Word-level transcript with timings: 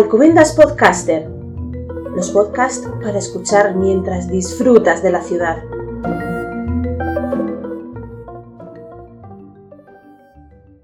Alcobendas 0.00 0.54
Podcaster. 0.54 1.28
Los 2.16 2.30
podcasts 2.30 2.88
para 3.02 3.18
escuchar 3.18 3.76
mientras 3.76 4.30
disfrutas 4.30 5.02
de 5.02 5.12
la 5.12 5.22
ciudad. 5.22 5.58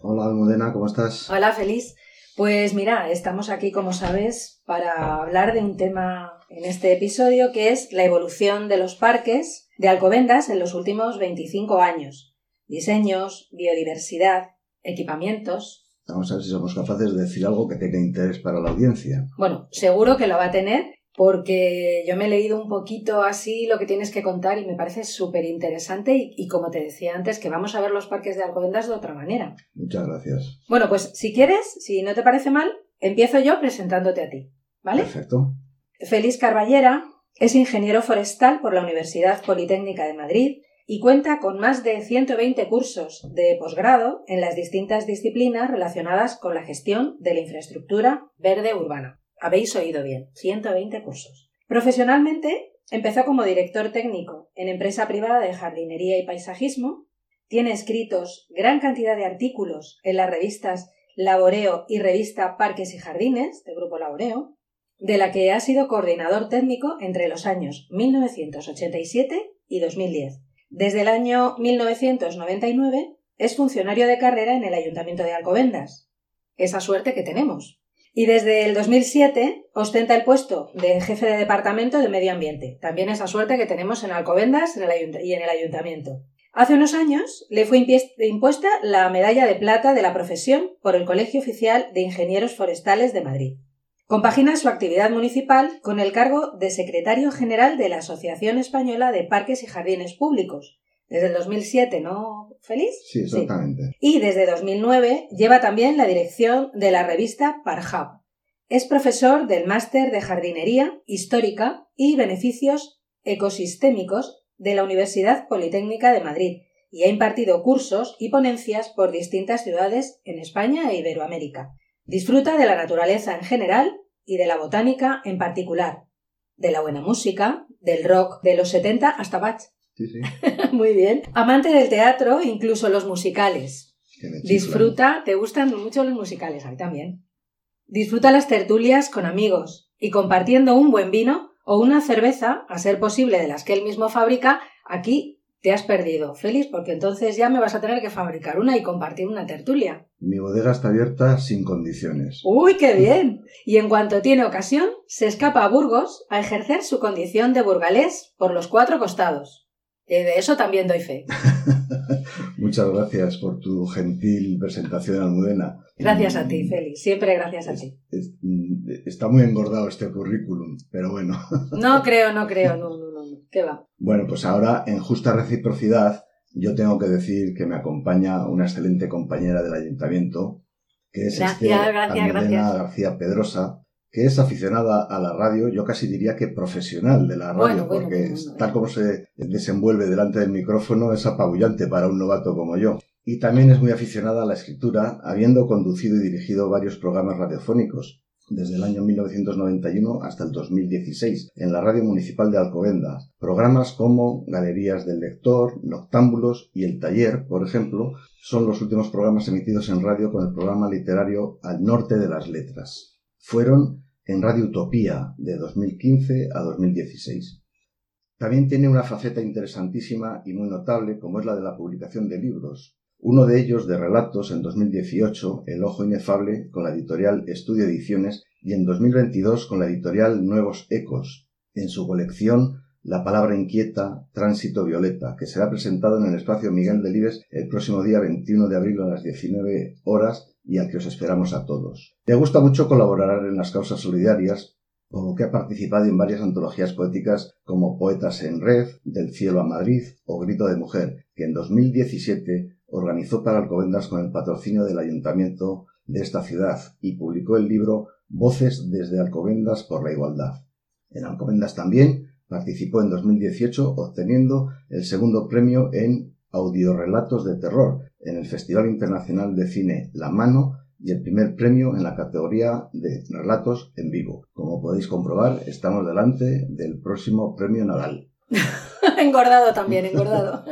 Hola 0.03 0.27
Almudena, 0.27 0.71
¿cómo 0.71 0.85
estás? 0.85 1.31
Hola, 1.31 1.53
feliz. 1.53 1.95
Pues 2.37 2.75
mira, 2.75 3.11
estamos 3.11 3.49
aquí, 3.49 3.73
como 3.73 3.95
sabes, 3.95 4.63
para 4.67 5.23
hablar 5.23 5.55
de 5.55 5.61
un 5.61 5.79
tema 5.79 6.39
en 6.51 6.67
este 6.67 6.93
episodio 6.93 7.53
que 7.53 7.71
es 7.71 7.91
la 7.93 8.05
evolución 8.05 8.69
de 8.69 8.77
los 8.77 8.97
parques 8.97 9.71
de 9.79 9.89
Alcobendas 9.89 10.51
en 10.51 10.59
los 10.59 10.75
últimos 10.75 11.19
25 11.19 11.81
años. 11.81 12.37
Diseños, 12.67 13.49
biodiversidad, 13.51 14.51
equipamientos, 14.83 15.86
Vamos 16.09 16.31
a 16.31 16.37
ver 16.37 16.45
si 16.45 16.51
somos 16.51 16.75
capaces 16.75 17.15
de 17.15 17.23
decir 17.23 17.45
algo 17.47 17.67
que 17.67 17.77
tenga 17.77 17.99
interés 17.99 18.39
para 18.39 18.61
la 18.61 18.71
audiencia. 18.71 19.27
Bueno, 19.37 19.69
seguro 19.71 20.17
que 20.17 20.27
lo 20.27 20.37
va 20.37 20.47
a 20.47 20.51
tener 20.51 20.97
porque 21.17 22.05
yo 22.07 22.15
me 22.17 22.27
he 22.27 22.29
leído 22.29 22.63
un 22.63 22.69
poquito 22.69 23.23
así 23.23 23.67
lo 23.67 23.79
que 23.79 23.87
tienes 23.87 24.11
que 24.11 24.23
contar 24.23 24.59
y 24.59 24.67
me 24.67 24.77
parece 24.77 25.03
súper 25.05 25.45
interesante 25.45 26.15
y, 26.15 26.35
y, 26.37 26.47
como 26.47 26.71
te 26.71 26.81
decía 26.81 27.15
antes, 27.15 27.39
que 27.39 27.49
vamos 27.49 27.75
a 27.75 27.81
ver 27.81 27.91
los 27.91 28.07
parques 28.07 28.37
de 28.37 28.45
Alcobendas 28.45 28.87
de 28.87 28.95
otra 28.95 29.15
manera. 29.15 29.57
Muchas 29.75 30.07
gracias. 30.07 30.61
Bueno, 30.69 30.89
pues 30.89 31.13
si 31.15 31.33
quieres, 31.33 31.79
si 31.81 32.03
no 32.03 32.15
te 32.15 32.23
parece 32.23 32.51
mal, 32.51 32.71
empiezo 33.01 33.41
yo 33.41 33.59
presentándote 33.61 34.23
a 34.23 34.29
ti, 34.29 34.53
¿vale? 34.83 35.03
Perfecto. 35.03 35.55
Félix 36.01 36.37
Carballera 36.37 37.05
es 37.37 37.55
ingeniero 37.55 38.03
forestal 38.03 38.61
por 38.61 38.75
la 38.75 38.83
Universidad 38.83 39.43
Politécnica 39.45 40.05
de 40.05 40.15
Madrid 40.15 40.63
y 40.87 41.01
cuenta 41.01 41.41
con 41.41 41.59
más 41.59 41.83
de 41.83 42.01
120 42.01 42.69
cursos 42.69 43.29
de 43.35 43.57
posgrado 43.59 44.23
en 44.29 44.41
las 44.41 44.55
distintas 44.55 45.05
disciplinas 45.07 45.69
relacionadas 45.69 46.39
con 46.39 46.55
la 46.55 46.65
gestión 46.65 47.17
de 47.19 47.35
la 47.35 47.41
infraestructura 47.41 48.31
verde 48.39 48.73
urbana. 48.75 49.21
Habéis 49.41 49.75
oído 49.75 50.05
bien, 50.05 50.31
120 50.35 51.03
cursos. 51.03 51.51
Profesionalmente, 51.67 52.73
empezó 52.93 53.25
como 53.25 53.43
director 53.43 53.91
técnico 53.91 54.49
en 54.55 54.69
empresa 54.69 55.09
privada 55.09 55.41
de 55.41 55.53
jardinería 55.53 56.19
y 56.19 56.25
paisajismo. 56.25 57.07
Tiene 57.49 57.73
escritos 57.73 58.47
gran 58.51 58.79
cantidad 58.79 59.17
de 59.17 59.25
artículos 59.25 59.99
en 60.05 60.17
las 60.17 60.31
revistas 60.31 60.93
Laboreo 61.17 61.85
y 61.89 61.99
revista 61.99 62.57
Parques 62.57 62.95
y 62.95 62.99
Jardines, 62.99 63.65
de 63.65 63.75
Grupo 63.75 63.99
Laboreo, 63.99 64.57
de 64.99 65.19
la 65.19 65.33
que 65.33 65.51
ha 65.51 65.59
sido 65.61 65.89
coordinador 65.89 66.49
técnico 66.49 66.97
entre 67.01 67.27
los 67.27 67.45
años 67.47 67.89
1987 67.91 69.51
y 69.67 69.81
2010. 69.81 70.46
Desde 70.69 71.03
el 71.03 71.09
año 71.09 71.57
1999 71.59 73.17
es 73.39 73.57
funcionario 73.57 74.07
de 74.07 74.19
carrera 74.19 74.55
en 74.55 74.65
el 74.65 74.75
Ayuntamiento 74.75 75.23
de 75.23 75.33
Alcobendas. 75.33 76.11
Esa 76.57 76.81
suerte 76.81 77.15
que 77.15 77.23
tenemos. 77.23 77.81
Y 78.13 78.27
desde 78.27 78.65
el 78.65 78.75
2007 78.75 79.67
ostenta 79.75 80.17
el 80.17 80.25
puesto 80.25 80.71
de 80.75 81.01
jefe 81.01 81.27
de 81.27 81.37
departamento 81.37 81.99
de 81.99 82.09
medio 82.09 82.33
ambiente. 82.33 82.79
También 82.81 83.11
esa 83.11 83.27
suerte 83.27 83.59
que 83.59 83.67
tenemos 83.67 84.03
en 84.05 84.11
Alcobendas 84.11 84.77
y 84.77 85.33
en 85.35 85.43
el 85.43 85.51
Ayuntamiento. 85.51 86.23
Hace 86.53 86.73
unos 86.73 86.95
años 86.95 87.47
le 87.51 87.67
fue 87.67 87.87
impuesta 88.19 88.69
la 88.83 89.11
medalla 89.11 89.47
de 89.47 89.57
plata 89.57 89.93
de 89.93 90.01
la 90.01 90.15
profesión 90.15 90.71
por 90.81 90.97
el 90.97 91.05
Colegio 91.05 91.41
Oficial 91.41 91.89
de 91.93 92.01
Ingenieros 92.01 92.57
Forestales 92.57 93.13
de 93.13 93.21
Madrid. 93.21 93.59
Compagina 94.07 94.57
su 94.57 94.69
actividad 94.69 95.11
municipal 95.11 95.81
con 95.83 95.99
el 95.99 96.13
cargo 96.13 96.53
de 96.53 96.71
secretario 96.71 97.33
general 97.33 97.77
de 97.77 97.89
la 97.89 97.99
Asociación 97.99 98.57
Española 98.57 99.11
de 99.11 99.25
Parques 99.25 99.65
y 99.65 99.67
Jardines 99.67 100.15
Públicos. 100.15 100.79
Desde 101.09 101.27
el 101.27 101.35
2007, 101.35 102.01
¿no, 102.03 102.51
Feliz? 102.61 102.95
Sí, 103.11 103.23
exactamente. 103.23 103.83
Sí. 103.83 103.97
Y 103.99 104.21
desde 104.21 104.47
2009 104.47 105.27
lleva 105.37 105.61
también 105.61 105.97
la 105.97 106.07
dirección 106.07 106.71
de 106.75 106.93
la 106.93 107.05
revista 107.05 107.63
Parhab. 107.65 108.21
Es 108.69 108.85
profesor 108.85 109.49
del 109.49 109.67
Máster 109.67 110.13
de 110.13 110.21
Jardinería 110.21 111.01
Histórica 111.05 111.89
y 111.97 112.15
Beneficios 112.15 113.01
Ecosistémicos 113.25 114.45
de 114.57 114.77
la 114.77 114.85
Universidad 114.85 115.49
Politécnica 115.49 116.13
de 116.13 116.21
Madrid 116.21 116.63
y 116.93 117.03
ha 117.03 117.09
impartido 117.09 117.65
cursos 117.65 118.15
y 118.21 118.29
ponencias 118.29 118.89
por 118.95 119.11
distintas 119.11 119.65
ciudades 119.65 120.21
en 120.25 120.39
España 120.39 120.93
e 120.93 120.97
Iberoamérica. 120.97 121.73
Disfruta 122.07 122.57
de 122.57 122.67
la 122.67 122.77
naturaleza 122.77 123.35
en 123.35 123.43
general 123.43 124.01
y 124.25 124.37
de 124.37 124.47
la 124.47 124.57
botánica 124.57 125.21
en 125.25 125.39
particular, 125.39 126.05
de 126.57 126.71
la 126.71 126.81
buena 126.81 127.01
música, 127.01 127.67
del 127.81 128.05
rock 128.05 128.43
de 128.43 128.57
los 128.57 128.69
70 128.69 129.11
hasta 129.11 129.39
Bach. 129.39 129.61
Sí, 129.95 130.07
sí. 130.07 130.21
Muy 130.73 130.95
bien. 130.95 131.23
Amante 131.35 131.71
del 131.71 131.89
teatro, 131.89 132.43
incluso 132.43 132.89
los 132.89 133.07
musicales. 133.07 133.97
Disfruta, 134.45 135.23
te 135.25 135.35
gustan 135.35 135.75
mucho 135.77 136.05
los 136.05 136.15
musicales, 136.15 136.65
a 136.65 136.71
mí 136.71 136.77
también. 136.77 137.25
Disfruta 137.87 138.31
las 138.31 138.49
tertulias 138.49 139.11
con 139.11 139.27
amigos 139.27 139.93
y 139.99 140.11
compartiendo 140.11 140.75
un 140.75 140.91
buen 140.91 141.11
vino 141.11 141.51
o 141.65 141.79
una 141.79 142.01
cerveza, 142.01 142.65
a 142.69 142.79
ser 142.79 143.01
posible 143.01 143.39
de 143.39 143.49
las 143.49 143.65
que 143.65 143.73
él 143.73 143.83
mismo 143.83 144.09
fabrica, 144.09 144.61
aquí 144.85 145.36
te 145.67 145.73
has 145.73 145.83
perdido, 145.83 146.37
Félix, 146.37 146.69
porque 146.69 146.93
entonces 146.93 147.37
ya 147.37 147.49
me 147.49 147.59
vas 147.59 147.75
a 147.75 147.81
tener 147.81 148.01
que 148.01 148.09
fabricar 148.09 148.61
una 148.61 148.77
y 148.77 148.85
compartir 148.85 149.27
una 149.27 149.47
tertulia. 149.47 150.07
Mi 150.21 150.39
bodega 150.39 150.71
está 150.71 150.91
abierta 150.91 151.39
sin 151.39 151.65
condiciones. 151.65 152.41
¡Uy, 152.45 152.77
qué 152.77 152.95
bien! 152.95 153.41
Y 153.65 153.79
en 153.79 153.89
cuanto 153.89 154.23
tiene 154.23 154.45
ocasión, 154.45 154.89
se 155.09 155.27
escapa 155.27 155.65
a 155.65 155.69
Burgos 155.69 156.25
a 156.31 156.39
ejercer 156.39 156.85
su 156.85 157.01
condición 157.01 157.53
de 157.53 157.63
burgalés 157.63 158.33
por 158.39 158.55
los 158.55 158.69
cuatro 158.69 159.01
costados. 159.01 159.67
De 160.07 160.39
eso 160.39 160.57
también 160.57 160.87
doy 160.87 161.01
fe. 161.01 161.27
Muchas 162.67 162.91
gracias 162.91 163.37
por 163.39 163.61
tu 163.61 163.87
gentil 163.87 164.59
presentación, 164.59 165.23
Almudena. 165.23 165.79
Gracias 165.97 166.35
a 166.37 166.49
ti, 166.49 166.69
Félix. 166.69 167.01
Siempre 167.01 167.35
gracias 167.35 167.69
a 167.69 167.73
Es- 167.73 167.81
ti. 167.81 167.99
es- 168.11 168.35
mm, 168.43 168.89
está 169.07 169.29
muy 169.29 169.43
engordado 169.43 169.89
este 169.89 170.11
currículum, 170.11 170.77
pero 170.91 171.11
bueno. 171.13 171.39
No 171.81 172.03
creo, 172.03 172.33
no 172.33 172.47
creo, 172.47 172.77
no, 172.77 172.91
no, 172.91 173.13
no. 173.13 173.23
¿Qué 173.51 173.63
va? 173.63 173.87
Bueno, 173.99 174.25
pues 174.27 174.45
ahora, 174.45 174.83
en 174.87 174.99
justa 174.99 175.33
reciprocidad, 175.33 176.25
yo 176.55 176.75
tengo 176.75 176.99
que 176.99 177.07
decir 177.07 177.55
que 177.55 177.67
me 177.67 177.77
acompaña 177.77 178.47
una 178.49 178.65
excelente 178.65 179.09
compañera 179.09 179.63
del 179.63 179.73
ayuntamiento, 179.75 180.63
que 181.13 181.29
es 181.29 181.39
Gracias, 181.39 181.63
Esther 181.71 181.93
gracias, 181.95 182.29
gracias. 182.29 182.73
García 182.75 183.17
Pedrosa, 183.19 183.81
que 184.17 184.25
es 184.25 184.39
aficionada 184.39 185.03
a 185.05 185.19
la 185.21 185.35
radio, 185.35 185.69
yo 185.69 185.85
casi 185.85 186.07
diría 186.07 186.37
que 186.37 186.49
profesional 186.49 187.29
de 187.29 187.37
la 187.37 187.53
radio, 187.53 187.85
Bueno, 187.85 187.89
porque 187.89 188.19
bueno, 188.21 188.35
es- 188.35 188.45
bueno. 188.47 188.57
tal 188.59 188.73
como 188.73 188.89
se 188.89 189.29
desenvuelve 189.37 190.07
delante 190.07 190.39
del 190.41 190.49
micrófono 190.49 191.13
es 191.13 191.27
apabullante 191.27 191.87
para 191.87 192.09
un 192.09 192.19
novato 192.19 192.55
como 192.57 192.79
yo. 192.79 192.99
Y 193.27 193.39
también 193.39 193.69
es 193.71 193.79
muy 193.79 193.91
aficionada 193.91 194.43
a 194.43 194.47
la 194.47 194.55
escritura, 194.55 195.21
habiendo 195.23 195.67
conducido 195.67 196.17
y 196.17 196.21
dirigido 196.21 196.71
varios 196.71 196.97
programas 196.97 197.37
radiofónicos, 197.37 198.23
desde 198.49 198.77
el 198.77 198.85
año 198.85 199.03
1991 199.05 200.23
hasta 200.23 200.45
el 200.45 200.53
2016, 200.53 201.51
en 201.55 201.73
la 201.73 201.83
Radio 201.83 202.03
Municipal 202.05 202.51
de 202.51 202.57
Alcobendas. 202.57 203.31
Programas 203.39 203.93
como 203.93 204.45
Galerías 204.47 205.05
del 205.05 205.21
Lector, 205.21 205.85
Noctámbulos 205.85 206.71
y 206.73 206.85
El 206.85 207.01
Taller, 207.01 207.47
por 207.47 207.67
ejemplo, 207.67 208.13
son 208.41 208.67
los 208.67 208.81
últimos 208.81 209.11
programas 209.11 209.47
emitidos 209.49 209.91
en 209.91 210.01
radio 210.03 210.33
con 210.33 210.47
el 210.47 210.55
programa 210.55 210.89
literario 210.89 211.59
Al 211.63 211.83
Norte 211.83 212.17
de 212.19 212.29
las 212.31 212.49
Letras. 212.49 213.19
Fueron 213.39 214.06
en 214.27 214.43
Radio 214.43 214.65
Utopía 214.65 215.35
de 215.39 215.57
2015 215.57 216.49
a 216.53 216.61
2016. 216.61 217.63
También 218.39 218.69
tiene 218.69 218.89
una 218.89 219.05
faceta 219.05 219.41
interesantísima 219.41 220.43
y 220.45 220.53
muy 220.53 220.69
notable 220.69 221.19
como 221.19 221.39
es 221.39 221.47
la 221.47 221.55
de 221.55 221.63
la 221.63 221.77
publicación 221.77 222.29
de 222.29 222.39
libros. 222.39 222.99
Uno 223.19 223.47
de 223.47 223.61
ellos 223.61 223.87
de 223.87 223.97
relatos 223.97 224.51
en 224.51 224.63
2018, 224.63 225.63
El 225.67 225.85
Ojo 225.85 226.05
Inefable, 226.05 226.69
con 226.71 226.83
la 226.83 226.93
editorial 226.93 227.45
Estudio 227.47 227.85
Ediciones, 227.85 228.43
y 228.61 228.73
en 228.73 228.85
2022 228.85 229.67
con 229.67 229.79
la 229.79 229.87
editorial 229.87 230.45
Nuevos 230.45 230.87
Ecos, 230.91 231.49
en 231.75 231.89
su 231.89 232.07
colección 232.07 232.83
La 233.09 233.23
Palabra 233.23 233.55
Inquieta, 233.55 234.27
Tránsito 234.33 234.85
Violeta, 234.85 235.37
que 235.39 235.47
será 235.47 235.71
presentado 235.71 236.19
en 236.19 236.25
el 236.25 236.35
espacio 236.35 236.73
Miguel 236.73 237.05
Delibes 237.05 237.41
el 237.51 237.69
próximo 237.69 238.03
día 238.03 238.19
21 238.19 238.67
de 238.67 238.77
abril 238.77 239.01
a 239.01 239.07
las 239.07 239.23
19 239.23 239.99
horas 240.03 240.49
y 240.65 240.79
al 240.79 240.91
que 240.91 240.97
os 240.97 241.07
esperamos 241.07 241.53
a 241.53 241.67
todos. 241.67 242.17
Le 242.27 242.35
gusta 242.35 242.59
mucho 242.59 242.89
colaborar 242.89 243.47
en 243.47 243.55
las 243.55 243.71
causas 243.71 244.01
solidarias, 244.01 244.77
por 245.09 245.25
lo 245.25 245.37
que 245.37 245.45
ha 245.45 245.53
participado 245.53 246.07
en 246.07 246.19
varias 246.19 246.41
antologías 246.41 246.95
poéticas 246.95 247.55
como 247.63 247.97
Poetas 247.97 248.43
en 248.43 248.61
Red, 248.61 248.89
Del 249.05 249.31
Cielo 249.33 249.61
a 249.61 249.65
Madrid 249.65 250.03
o 250.25 250.41
Grito 250.41 250.67
de 250.67 250.75
Mujer, 250.75 251.27
que 251.37 251.45
en 251.45 251.53
2017 251.53 252.77
organizó 252.87 253.45
para 253.45 253.59
Alcobendas 253.59 254.09
con 254.09 254.25
el 254.25 254.33
patrocinio 254.33 254.83
del 254.83 254.99
ayuntamiento 254.99 255.87
de 256.07 256.23
esta 256.23 256.43
ciudad 256.43 256.81
y 257.01 257.17
publicó 257.17 257.57
el 257.57 257.69
libro 257.69 258.09
Voces 258.29 258.91
desde 258.91 259.21
Alcobendas 259.21 259.85
por 259.85 260.03
la 260.03 260.11
Igualdad. 260.11 260.55
En 261.11 261.25
Alcobendas 261.25 261.77
también 261.77 262.26
participó 262.49 263.03
en 263.03 263.11
2018 263.11 263.95
obteniendo 263.97 264.71
el 264.89 265.05
segundo 265.05 265.49
premio 265.49 265.91
en 265.93 266.35
Audiorelatos 266.53 267.45
de 267.45 267.57
Terror 267.57 268.01
en 268.21 268.37
el 268.37 268.47
Festival 268.47 268.89
Internacional 268.89 269.55
de 269.55 269.67
Cine 269.67 270.11
La 270.15 270.31
Mano 270.31 270.79
y 270.99 271.13
el 271.13 271.23
primer 271.23 271.55
premio 271.55 271.95
en 271.95 272.03
la 272.03 272.17
categoría 272.17 272.89
de 272.93 273.23
relatos 273.29 273.93
en 273.97 274.11
vivo. 274.11 274.47
Como 274.53 274.81
podéis 274.81 275.09
comprobar, 275.09 275.61
estamos 275.67 276.07
delante 276.07 276.67
del 276.69 277.01
próximo 277.01 277.55
premio 277.55 277.85
Nadal. 277.85 278.31
engordado 279.19 279.75
también, 279.75 280.07
engordado. 280.07 280.65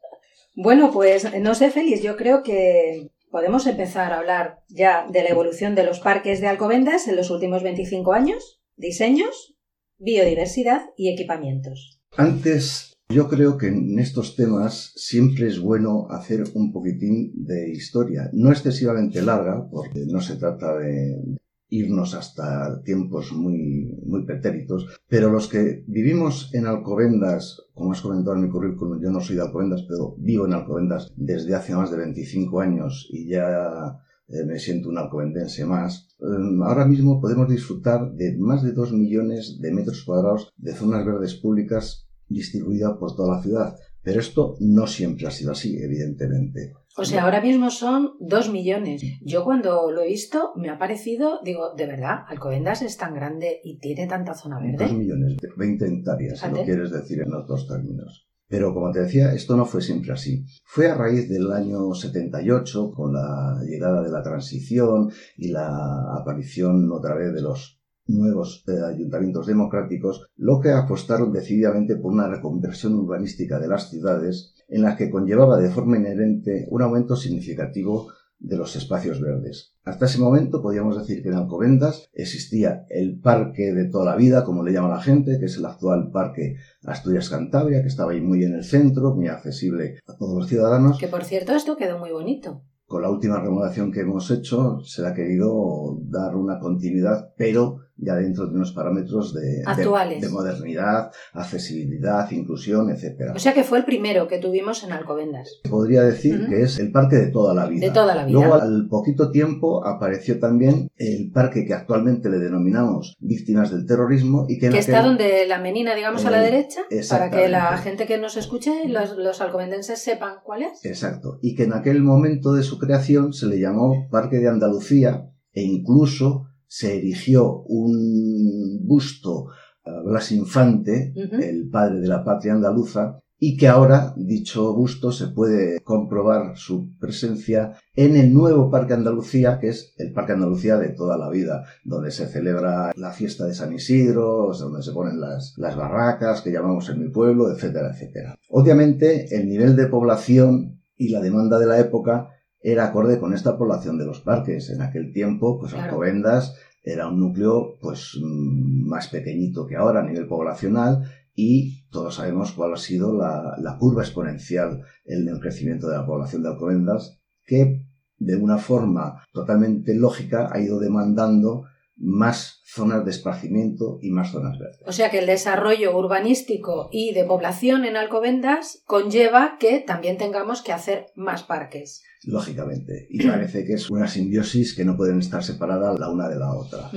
bueno, 0.54 0.90
pues 0.92 1.26
no 1.40 1.54
sé, 1.54 1.70
Félix, 1.70 2.02
yo 2.02 2.16
creo 2.16 2.42
que 2.42 3.10
podemos 3.30 3.66
empezar 3.66 4.12
a 4.12 4.18
hablar 4.18 4.60
ya 4.68 5.06
de 5.10 5.22
la 5.22 5.28
evolución 5.28 5.74
de 5.74 5.84
los 5.84 6.00
parques 6.00 6.40
de 6.40 6.48
Alcobendas 6.48 7.06
en 7.08 7.16
los 7.16 7.30
últimos 7.30 7.62
25 7.62 8.12
años, 8.12 8.60
diseños, 8.76 9.55
biodiversidad 9.98 10.82
y 10.96 11.08
equipamientos. 11.08 12.00
Antes, 12.16 12.96
yo 13.08 13.28
creo 13.28 13.56
que 13.56 13.68
en 13.68 13.98
estos 13.98 14.36
temas 14.36 14.92
siempre 14.96 15.46
es 15.46 15.60
bueno 15.60 16.08
hacer 16.10 16.44
un 16.54 16.72
poquitín 16.72 17.32
de 17.34 17.70
historia, 17.70 18.30
no 18.32 18.50
excesivamente 18.50 19.22
larga, 19.22 19.68
porque 19.70 20.04
no 20.06 20.20
se 20.20 20.36
trata 20.36 20.76
de 20.78 21.36
irnos 21.68 22.14
hasta 22.14 22.82
tiempos 22.82 23.32
muy, 23.32 23.98
muy 24.04 24.24
pretéritos, 24.24 24.86
pero 25.08 25.30
los 25.30 25.48
que 25.48 25.84
vivimos 25.86 26.54
en 26.54 26.66
Alcobendas, 26.66 27.60
como 27.74 27.92
has 27.92 28.00
comentado 28.00 28.36
en 28.36 28.42
mi 28.42 28.50
currículum, 28.50 29.00
yo 29.00 29.10
no 29.10 29.20
soy 29.20 29.36
de 29.36 29.42
Alcobendas, 29.42 29.84
pero 29.88 30.14
vivo 30.18 30.46
en 30.46 30.54
Alcobendas 30.54 31.12
desde 31.16 31.54
hace 31.54 31.74
más 31.74 31.90
de 31.90 31.98
25 31.98 32.60
años 32.60 33.08
y 33.10 33.28
ya 33.28 34.00
eh, 34.28 34.44
me 34.44 34.58
siento 34.58 34.88
un 34.88 34.98
alcobendense 34.98 35.64
más. 35.64 36.05
Em, 36.18 36.62
ahora 36.62 36.86
mismo 36.86 37.20
podemos 37.20 37.48
disfrutar 37.48 38.12
de 38.12 38.36
más 38.38 38.62
de 38.62 38.72
2 38.72 38.92
millones 38.92 39.60
de 39.60 39.72
metros 39.72 40.02
cuadrados 40.04 40.52
de 40.56 40.74
zonas 40.74 41.04
verdes 41.04 41.34
públicas 41.34 42.08
distribuidas 42.28 42.94
por 42.98 43.14
toda 43.14 43.36
la 43.36 43.42
ciudad. 43.42 43.76
Pero 44.02 44.20
esto 44.20 44.56
no 44.60 44.86
siempre 44.86 45.26
ha 45.26 45.30
sido 45.30 45.52
así, 45.52 45.76
evidentemente. 45.82 46.72
O 46.96 47.04
sea, 47.04 47.24
ahora 47.24 47.42
mismo 47.42 47.70
son 47.70 48.12
dos 48.20 48.50
millones. 48.50 49.02
Yo 49.20 49.44
cuando 49.44 49.90
lo 49.90 50.00
he 50.00 50.06
visto 50.06 50.52
me 50.56 50.70
ha 50.70 50.78
parecido, 50.78 51.40
digo, 51.44 51.74
de 51.76 51.86
verdad, 51.86 52.20
Alcobendas 52.28 52.80
es 52.82 52.96
tan 52.96 53.14
grande 53.14 53.60
y 53.62 53.78
tiene 53.78 54.06
tanta 54.06 54.32
zona 54.32 54.58
verde. 54.58 54.76
Dos 54.78 54.94
millones, 54.94 55.36
20 55.56 55.86
hectáreas, 55.86 56.40
si 56.40 56.48
lo 56.48 56.64
quieres 56.64 56.90
decir 56.90 57.20
en 57.20 57.30
los 57.30 57.46
dos 57.46 57.68
términos. 57.68 58.25
Pero 58.48 58.72
como 58.72 58.92
te 58.92 59.00
decía, 59.00 59.32
esto 59.32 59.56
no 59.56 59.64
fue 59.64 59.82
siempre 59.82 60.12
así. 60.12 60.44
Fue 60.64 60.88
a 60.88 60.94
raíz 60.94 61.28
del 61.28 61.50
año 61.52 61.92
78, 61.94 62.92
con 62.92 63.12
la 63.12 63.60
llegada 63.66 64.02
de 64.02 64.10
la 64.10 64.22
transición 64.22 65.10
y 65.36 65.48
la 65.48 66.16
aparición 66.16 66.90
otra 66.92 67.14
vez 67.14 67.32
de 67.34 67.42
los 67.42 67.80
nuevos 68.06 68.64
eh, 68.68 68.72
ayuntamientos 68.86 69.46
democráticos, 69.46 70.30
lo 70.36 70.60
que 70.60 70.70
apostaron 70.70 71.32
decididamente 71.32 71.96
por 71.96 72.12
una 72.12 72.28
reconversión 72.28 72.94
urbanística 72.94 73.58
de 73.58 73.68
las 73.68 73.90
ciudades 73.90 74.54
en 74.68 74.82
la 74.82 74.96
que 74.96 75.10
conllevaba 75.10 75.58
de 75.58 75.70
forma 75.70 75.96
inherente 75.96 76.66
un 76.70 76.82
aumento 76.82 77.16
significativo 77.16 78.08
de 78.38 78.56
los 78.56 78.76
espacios 78.76 79.20
verdes. 79.20 79.74
Hasta 79.84 80.06
ese 80.06 80.18
momento 80.18 80.62
podíamos 80.62 80.98
decir 80.98 81.22
que 81.22 81.28
en 81.28 81.36
Alcobendas 81.36 82.08
existía 82.12 82.84
el 82.88 83.18
parque 83.20 83.72
de 83.72 83.88
toda 83.88 84.04
la 84.04 84.16
vida, 84.16 84.44
como 84.44 84.62
le 84.62 84.72
llama 84.72 84.88
la 84.88 85.00
gente, 85.00 85.38
que 85.38 85.46
es 85.46 85.56
el 85.56 85.64
actual 85.64 86.10
parque 86.12 86.56
Asturias 86.84 87.30
Cantabria, 87.30 87.82
que 87.82 87.88
estaba 87.88 88.12
ahí 88.12 88.20
muy 88.20 88.44
en 88.44 88.54
el 88.54 88.64
centro, 88.64 89.14
muy 89.14 89.28
accesible 89.28 89.98
a 90.06 90.16
todos 90.16 90.36
los 90.36 90.48
ciudadanos. 90.48 90.98
Que 90.98 91.08
por 91.08 91.24
cierto 91.24 91.52
esto 91.52 91.76
quedó 91.76 91.98
muy 91.98 92.10
bonito 92.10 92.62
con 92.86 93.02
la 93.02 93.10
última 93.10 93.40
remodelación 93.40 93.90
que 93.90 94.00
hemos 94.00 94.30
hecho 94.30 94.78
se 94.84 95.02
le 95.02 95.08
ha 95.08 95.14
querido 95.14 95.98
dar 96.02 96.36
una 96.36 96.60
continuidad, 96.60 97.32
pero 97.36 97.80
ya 97.98 98.14
dentro 98.14 98.46
de 98.46 98.54
unos 98.54 98.72
parámetros 98.72 99.32
de, 99.34 99.64
de, 99.64 100.28
modernidad, 100.28 101.10
accesibilidad, 101.32 102.30
inclusión, 102.30 102.90
etc. 102.90 103.32
O 103.34 103.38
sea 103.38 103.54
que 103.54 103.64
fue 103.64 103.78
el 103.78 103.84
primero 103.84 104.28
que 104.28 104.38
tuvimos 104.38 104.84
en 104.84 104.92
Alcobendas. 104.92 105.60
Podría 105.68 106.02
decir 106.02 106.46
que 106.48 106.62
es 106.62 106.78
el 106.78 106.92
parque 106.92 107.16
de 107.16 107.28
toda 107.28 107.54
la 107.54 107.66
vida. 107.66 107.86
De 107.86 107.92
toda 107.92 108.14
la 108.14 108.24
vida. 108.24 108.38
Luego, 108.38 108.54
al 108.54 108.88
poquito 108.88 109.30
tiempo, 109.30 109.86
apareció 109.86 110.38
también 110.38 110.88
el 110.96 111.30
parque 111.32 111.64
que 111.64 111.74
actualmente 111.74 112.28
le 112.28 112.38
denominamos 112.38 113.16
Víctimas 113.18 113.70
del 113.70 113.86
Terrorismo 113.86 114.46
y 114.48 114.58
que, 114.58 114.68
que 114.68 114.78
está 114.78 115.02
donde 115.02 115.46
la 115.46 115.58
menina, 115.58 115.94
digamos, 115.94 116.24
a 116.26 116.30
la 116.30 116.40
derecha, 116.40 116.82
para 117.08 117.30
que 117.30 117.48
la 117.48 117.76
gente 117.78 118.06
que 118.06 118.18
nos 118.18 118.36
escuche, 118.36 118.88
los, 118.88 119.16
los 119.16 119.40
alcobendenses 119.40 120.00
sepan 120.00 120.36
cuál 120.44 120.62
es. 120.62 120.84
Exacto. 120.84 121.38
Y 121.42 121.54
que 121.54 121.64
en 121.64 121.72
aquel 121.72 122.02
momento 122.02 122.52
de 122.52 122.62
su 122.62 122.78
creación 122.78 123.32
se 123.32 123.46
le 123.46 123.58
llamó 123.58 124.08
Parque 124.10 124.36
de 124.36 124.48
Andalucía 124.48 125.30
e 125.52 125.62
incluso 125.62 126.45
se 126.66 126.98
erigió 126.98 127.62
un 127.62 128.80
busto 128.86 129.46
a 129.84 130.00
Blas 130.02 130.32
Infante, 130.32 131.12
el 131.14 131.68
padre 131.68 132.00
de 132.00 132.08
la 132.08 132.24
patria 132.24 132.54
andaluza, 132.54 133.20
y 133.38 133.56
que 133.56 133.68
ahora 133.68 134.14
dicho 134.16 134.74
busto 134.74 135.12
se 135.12 135.28
puede 135.28 135.80
comprobar 135.80 136.56
su 136.56 136.96
presencia 136.98 137.74
en 137.94 138.16
el 138.16 138.32
nuevo 138.32 138.70
Parque 138.70 138.94
Andalucía, 138.94 139.58
que 139.58 139.68
es 139.68 139.94
el 139.98 140.12
Parque 140.12 140.32
Andalucía 140.32 140.78
de 140.78 140.88
toda 140.88 141.18
la 141.18 141.28
vida, 141.28 141.64
donde 141.84 142.10
se 142.10 142.26
celebra 142.26 142.92
la 142.96 143.12
fiesta 143.12 143.44
de 143.44 143.54
San 143.54 143.74
Isidro, 143.74 144.52
donde 144.58 144.82
se 144.82 144.92
ponen 144.92 145.20
las, 145.20 145.54
las 145.58 145.76
barracas 145.76 146.40
que 146.40 146.50
llamamos 146.50 146.88
en 146.88 147.00
mi 147.00 147.10
pueblo, 147.10 147.50
etcétera, 147.50 147.90
etcétera. 147.92 148.36
Obviamente 148.48 149.36
el 149.36 149.48
nivel 149.48 149.76
de 149.76 149.86
población 149.86 150.80
y 150.96 151.10
la 151.10 151.20
demanda 151.20 151.58
de 151.58 151.66
la 151.66 151.78
época 151.78 152.30
era 152.68 152.86
acorde 152.86 153.20
con 153.20 153.32
esta 153.32 153.56
población 153.56 153.96
de 153.96 154.06
los 154.06 154.20
parques. 154.20 154.70
En 154.70 154.82
aquel 154.82 155.12
tiempo, 155.12 155.56
pues 155.60 155.72
Alcobendas 155.72 156.56
era 156.82 157.06
un 157.06 157.20
núcleo 157.20 157.78
pues 157.80 158.18
mm, 158.20 158.88
más 158.88 159.06
pequeñito 159.06 159.68
que 159.68 159.76
ahora 159.76 160.00
a 160.00 160.04
nivel 160.04 160.26
poblacional 160.26 161.04
y 161.32 161.84
todos 161.90 162.16
sabemos 162.16 162.50
cuál 162.50 162.74
ha 162.74 162.76
sido 162.76 163.16
la, 163.16 163.76
curva 163.78 164.02
exponencial 164.02 164.82
en 165.04 165.28
el 165.28 165.38
crecimiento 165.38 165.88
de 165.88 165.96
la 165.96 166.06
población 166.06 166.42
de 166.42 166.48
Alcobendas 166.48 167.20
que 167.44 167.86
de 168.18 168.36
una 168.36 168.58
forma 168.58 169.22
totalmente 169.32 169.94
lógica 169.94 170.48
ha 170.50 170.58
ido 170.58 170.80
demandando 170.80 171.66
más 171.96 172.60
zonas 172.64 173.04
de 173.04 173.10
esparcimiento 173.10 173.98
y 174.02 174.10
más 174.10 174.30
zonas 174.30 174.58
verdes. 174.58 174.82
O 174.86 174.92
sea 174.92 175.10
que 175.10 175.18
el 175.18 175.26
desarrollo 175.26 175.96
urbanístico 175.96 176.88
y 176.92 177.14
de 177.14 177.24
población 177.24 177.84
en 177.84 177.96
Alcobendas 177.96 178.82
conlleva 178.84 179.56
que 179.58 179.80
también 179.80 180.18
tengamos 180.18 180.62
que 180.62 180.72
hacer 180.72 181.06
más 181.14 181.42
parques. 181.42 182.02
Lógicamente. 182.22 183.06
Y 183.08 183.26
parece 183.26 183.64
que 183.64 183.74
es 183.74 183.90
una 183.90 184.08
simbiosis 184.08 184.74
que 184.74 184.84
no 184.84 184.96
pueden 184.96 185.20
estar 185.20 185.42
separadas 185.42 185.98
la 185.98 186.10
una 186.10 186.28
de 186.28 186.38
la 186.38 186.52
otra. 186.52 186.90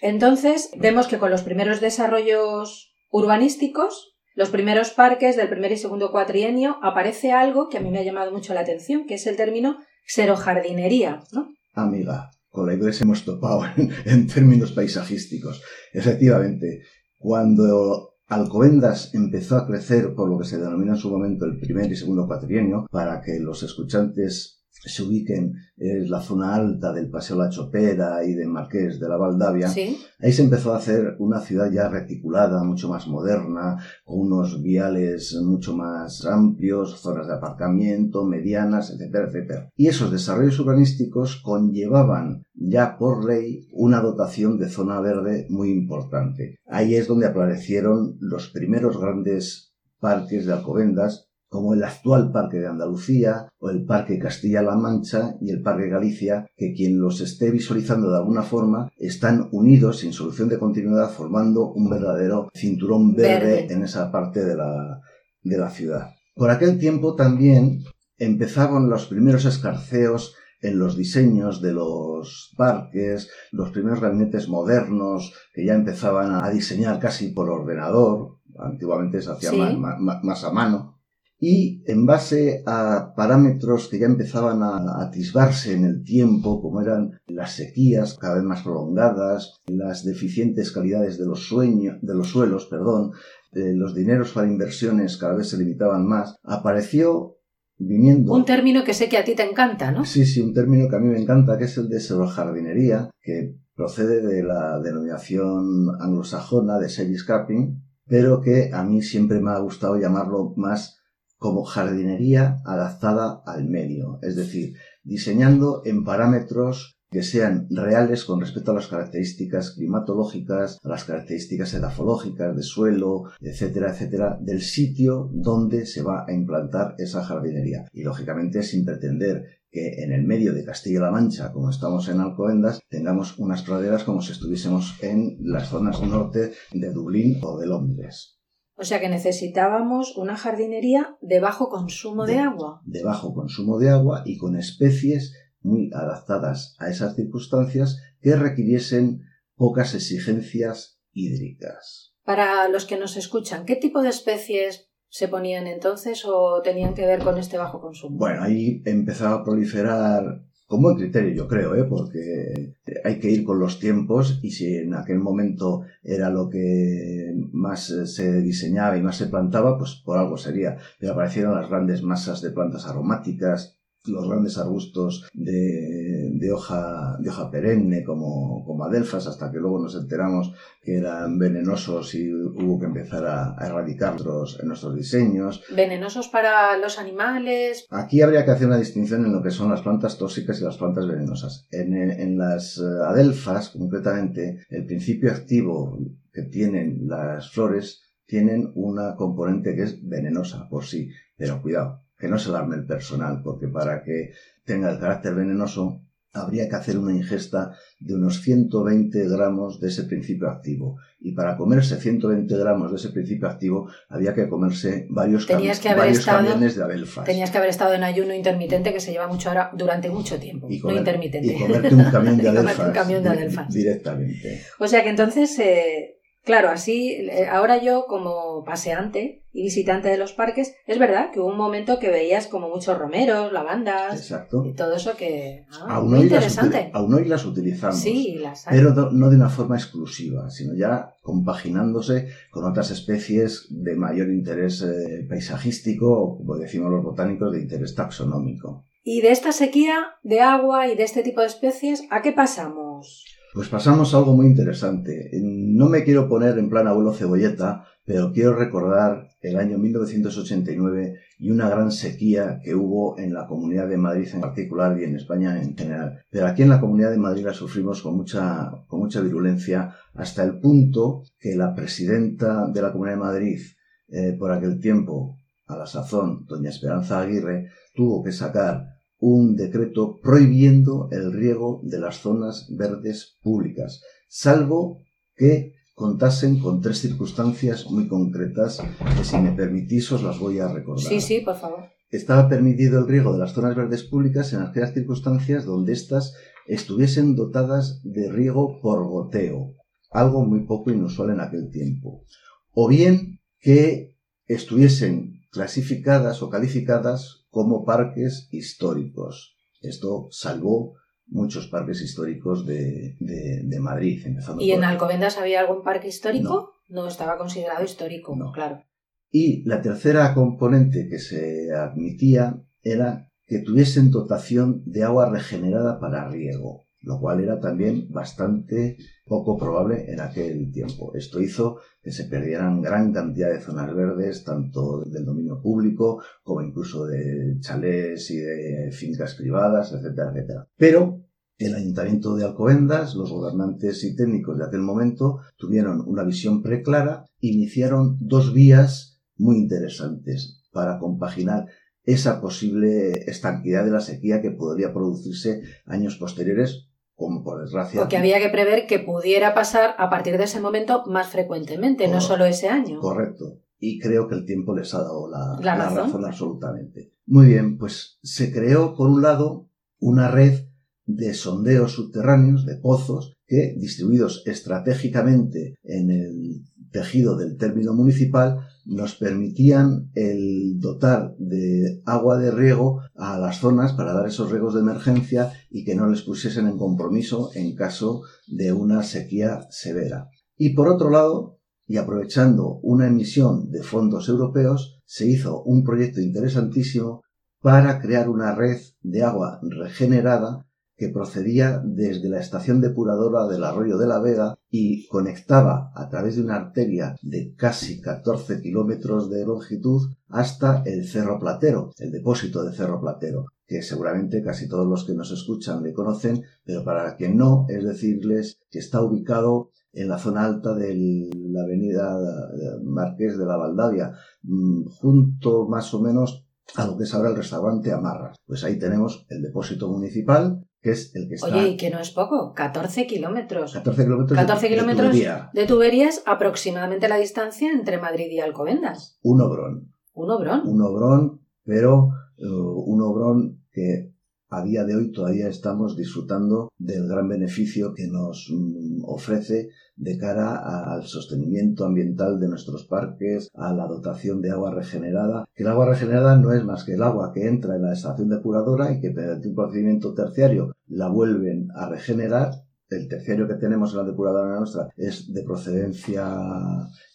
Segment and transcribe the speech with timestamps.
[0.00, 6.12] Entonces, vemos que con los primeros desarrollos urbanísticos, los primeros parques del primer y segundo
[6.12, 9.36] cuatrienio, aparece algo que a mí me ha llamado mucho la atención, que es el
[9.36, 11.48] término xerojardinería, ¿no?
[11.72, 13.64] Amiga, con la iglesia hemos topado
[14.06, 15.62] en, términos paisajísticos.
[15.92, 16.80] Efectivamente,
[17.18, 21.92] cuando Alcobendas empezó a crecer por lo que se denomina en su momento el primer
[21.92, 24.55] y segundo cuatrienio, para que los escuchantes
[24.88, 29.16] se ubiquen en la zona alta del Paseo La Chopera y de Marqués de la
[29.16, 34.62] Valdavia, ahí se empezó a hacer una ciudad ya reticulada, mucho más moderna, con unos
[34.62, 39.70] viales mucho más amplios, zonas de aparcamiento, medianas, etcétera, etcétera.
[39.76, 46.56] Y esos desarrollos urbanísticos conllevaban ya por ley una dotación de zona verde muy importante.
[46.66, 51.25] Ahí es donde aparecieron los primeros grandes parques de Alcobendas,
[51.56, 56.46] como el actual Parque de Andalucía o el Parque Castilla-La Mancha y el Parque Galicia,
[56.54, 61.72] que quien los esté visualizando de alguna forma están unidos sin solución de continuidad formando
[61.72, 65.00] un verdadero cinturón verde, en esa parte de la,
[65.42, 66.10] de la ciudad.
[66.34, 67.84] Por aquel tiempo también
[68.18, 75.64] empezaban los primeros escarceos en los diseños de los parques, los primeros gabinetes modernos que
[75.64, 80.95] ya empezaban a diseñar casi por ordenador, antiguamente se hacía más, a mano,
[81.38, 87.20] y en base a parámetros que ya empezaban a atisbarse en el tiempo, como eran
[87.26, 92.66] las sequías cada vez más prolongadas, las deficientes calidades de los, sueños, de los suelos,
[92.66, 93.12] perdón,
[93.52, 97.36] eh, los dineros para inversiones cada vez se limitaban más, apareció
[97.78, 98.32] viniendo...
[98.32, 100.04] Un término que sé que a ti te encanta, ¿no?
[100.06, 103.56] Sí, sí, un término que a mí me encanta, que es el de jardinería, que
[103.74, 109.98] procede de la denominación anglosajona de Scaping, pero que a mí siempre me ha gustado
[109.98, 110.95] llamarlo más
[111.38, 118.72] como jardinería adaptada al medio, es decir, diseñando en parámetros que sean reales con respecto
[118.72, 125.86] a las características climatológicas, a las características edafológicas de suelo, etcétera, etcétera, del sitio donde
[125.86, 127.86] se va a implantar esa jardinería.
[127.92, 132.80] Y lógicamente sin pretender que en el medio de Castilla-La Mancha, como estamos en Alcobendas,
[132.88, 138.35] tengamos unas praderas como si estuviésemos en las zonas norte de Dublín o de Londres.
[138.76, 142.82] O sea que necesitábamos una jardinería de bajo consumo de, de agua.
[142.84, 149.22] De bajo consumo de agua y con especies muy adaptadas a esas circunstancias que requiriesen
[149.56, 152.14] pocas exigencias hídricas.
[152.24, 157.06] Para los que nos escuchan, ¿qué tipo de especies se ponían entonces o tenían que
[157.06, 158.18] ver con este bajo consumo?
[158.18, 161.84] Bueno, ahí empezaba a proliferar con buen criterio, yo creo, ¿eh?
[161.84, 167.34] porque hay que ir con los tiempos y si en aquel momento era lo que
[167.52, 170.76] más se diseñaba y más se plantaba, pues por algo sería.
[170.98, 177.28] Pero aparecieron las grandes masas de plantas aromáticas, los grandes arbustos de, de, hoja, de
[177.28, 180.52] hoja perenne como, como adelfas, hasta que luego nos enteramos
[180.82, 185.62] que eran venenosos y hubo que empezar a, a erradicarlos en nuestros diseños.
[185.74, 187.86] ¿Venenosos para los animales?
[187.90, 190.76] Aquí habría que hacer una distinción en lo que son las plantas tóxicas y las
[190.76, 191.66] plantas venenosas.
[191.70, 195.98] En, en las adelfas, concretamente, el principio activo
[196.32, 202.28] que tienen las flores tienen una componente que es venenosa por sí, pero cuidado, que
[202.28, 204.32] no se alarme el personal, porque para que
[204.64, 206.02] tenga el carácter venenoso
[206.36, 210.98] habría que hacer una ingesta de unos 120 gramos de ese principio activo.
[211.20, 215.94] Y para comerse 120 gramos de ese principio activo había que comerse varios, tenías que
[215.94, 217.24] varios estado, camiones de abelfas.
[217.24, 220.68] Tenías que haber estado en ayuno intermitente que se lleva mucho ahora durante mucho tiempo.
[220.70, 221.46] Y, comer, no intermitente.
[221.46, 222.86] y comerte un camión de adelfas.
[222.86, 223.72] un camión de adelfas.
[223.72, 224.62] Directamente.
[224.78, 225.58] O sea que entonces...
[225.58, 226.15] Eh
[226.46, 231.40] Claro, así, eh, ahora yo como paseante y visitante de los parques, es verdad que
[231.40, 234.64] hubo un momento que veías como muchos romeros, lavandas Exacto.
[234.64, 235.64] y todo eso que...
[235.72, 236.84] Ah, aún, muy hoy interesante.
[236.84, 237.98] Las, aún hoy las utilizamos.
[237.98, 238.78] Sí, las hay.
[238.78, 244.82] Pero no de una forma exclusiva, sino ya compaginándose con otras especies de mayor interés
[244.82, 248.84] eh, paisajístico o, como decimos los botánicos, de interés taxonómico.
[249.02, 253.24] Y de esta sequía de agua y de este tipo de especies, ¿a qué pasamos?
[253.56, 255.30] Pues pasamos a algo muy interesante.
[255.42, 261.50] No me quiero poner en plan abuelo cebolleta, pero quiero recordar el año 1989 y
[261.50, 265.58] una gran sequía que hubo en la Comunidad de Madrid en particular y en España
[265.58, 266.22] en general.
[266.28, 270.44] Pero aquí en la Comunidad de Madrid la sufrimos con mucha, con mucha virulencia hasta
[270.44, 273.60] el punto que la presidenta de la Comunidad de Madrid
[274.08, 280.18] eh, por aquel tiempo, a la sazón, doña Esperanza Aguirre, tuvo que sacar un decreto
[280.20, 284.98] prohibiendo el riego de las zonas verdes públicas, salvo
[285.34, 288.82] que contasen con tres circunstancias muy concretas
[289.16, 291.08] que si me permitís os las voy a recordar.
[291.08, 291.84] Sí, sí, por favor.
[292.10, 296.34] Estaba permitido el riego de las zonas verdes públicas en aquellas circunstancias donde éstas
[296.66, 299.74] estuviesen dotadas de riego por goteo,
[300.10, 302.24] algo muy poco inusual en aquel tiempo.
[302.72, 309.56] O bien que estuviesen clasificadas o calificadas como parques históricos.
[309.80, 310.92] Esto salvó
[311.26, 314.20] muchos parques históricos de, de, de Madrid.
[314.26, 314.76] Empezando ¿Y por...
[314.78, 316.74] en Alcobendas había algún parque histórico?
[316.90, 318.52] No, no estaba considerado histórico, No.
[318.52, 318.82] claro.
[319.30, 326.28] Y la tercera componente que se admitía era que tuviesen dotación de agua regenerada para
[326.28, 331.12] riego, lo cual era también bastante poco probable en aquel tiempo.
[331.14, 336.62] Esto hizo que se perdieran gran cantidad de zonas verdes, tanto del dominio público como
[336.62, 340.68] incluso de chalés y de fincas privadas, etcétera, etcétera.
[340.76, 341.24] Pero
[341.58, 347.24] el Ayuntamiento de Alcobendas, los gobernantes y técnicos de aquel momento, tuvieron una visión preclara,
[347.40, 351.66] iniciaron dos vías muy interesantes para compaginar
[352.04, 356.85] esa posible estanquidad de la sequía que podría producirse años posteriores,
[357.16, 357.98] como por desgracia.
[357.98, 362.20] Porque había que prever que pudiera pasar a partir de ese momento más frecuentemente, no
[362.20, 363.00] solo ese año.
[363.00, 363.58] Correcto.
[363.78, 366.04] Y creo que el tiempo les ha dado la, La la razón.
[366.06, 367.12] razón absolutamente.
[367.26, 369.68] Muy bien, pues se creó, por un lado,
[369.98, 370.66] una red
[371.06, 379.16] de sondeos subterráneos, de pozos, que, distribuidos estratégicamente en el tejido del término municipal, nos
[379.16, 384.80] permitían el dotar de agua de riego a las zonas para dar esos riegos de
[384.80, 390.28] emergencia y que no les pusiesen en compromiso en caso de una sequía severa.
[390.56, 396.20] Y por otro lado, y aprovechando una emisión de fondos europeos, se hizo un proyecto
[396.20, 397.22] interesantísimo
[397.60, 400.65] para crear una red de agua regenerada
[400.96, 406.36] que procedía desde la estación depuradora del arroyo de la Vega y conectaba a través
[406.36, 412.64] de una arteria de casi 14 kilómetros de longitud hasta el Cerro Platero, el depósito
[412.64, 413.46] de Cerro Platero.
[413.68, 417.84] que seguramente casi todos los que nos escuchan le conocen, pero para quien no, es
[417.84, 420.94] decirles que está ubicado en la zona alta de
[421.50, 422.16] la avenida
[422.84, 424.12] Marqués de la Valdavia,
[424.42, 428.36] mm, junto más o menos a lo que es ahora el restaurante Amarras.
[428.46, 431.48] Pues ahí tenemos el depósito municipal, que es el que está...
[431.48, 433.72] Oye, y que no es poco, 14 kilómetros.
[433.72, 435.16] 14 kilómetros, 14 kilómetros
[435.52, 439.18] de, tuberías, aproximadamente la distancia entre Madrid y Alcobendas.
[439.22, 439.92] Un obrón.
[440.14, 440.62] Un obrón.
[440.66, 444.15] Un obrón, pero eh, un obrón que
[444.48, 450.18] a día de hoy todavía estamos disfrutando del gran beneficio que nos mm, ofrece de
[450.18, 455.70] cara al sostenimiento ambiental de nuestros parques, a la dotación de agua regenerada, que el
[455.70, 459.00] agua regenerada no es más que el agua que entra en la estación depuradora y
[459.00, 462.50] que mediante un procedimiento terciario la vuelven a regenerar.
[462.88, 466.24] El terciario que tenemos en la depuradora nuestra es de procedencia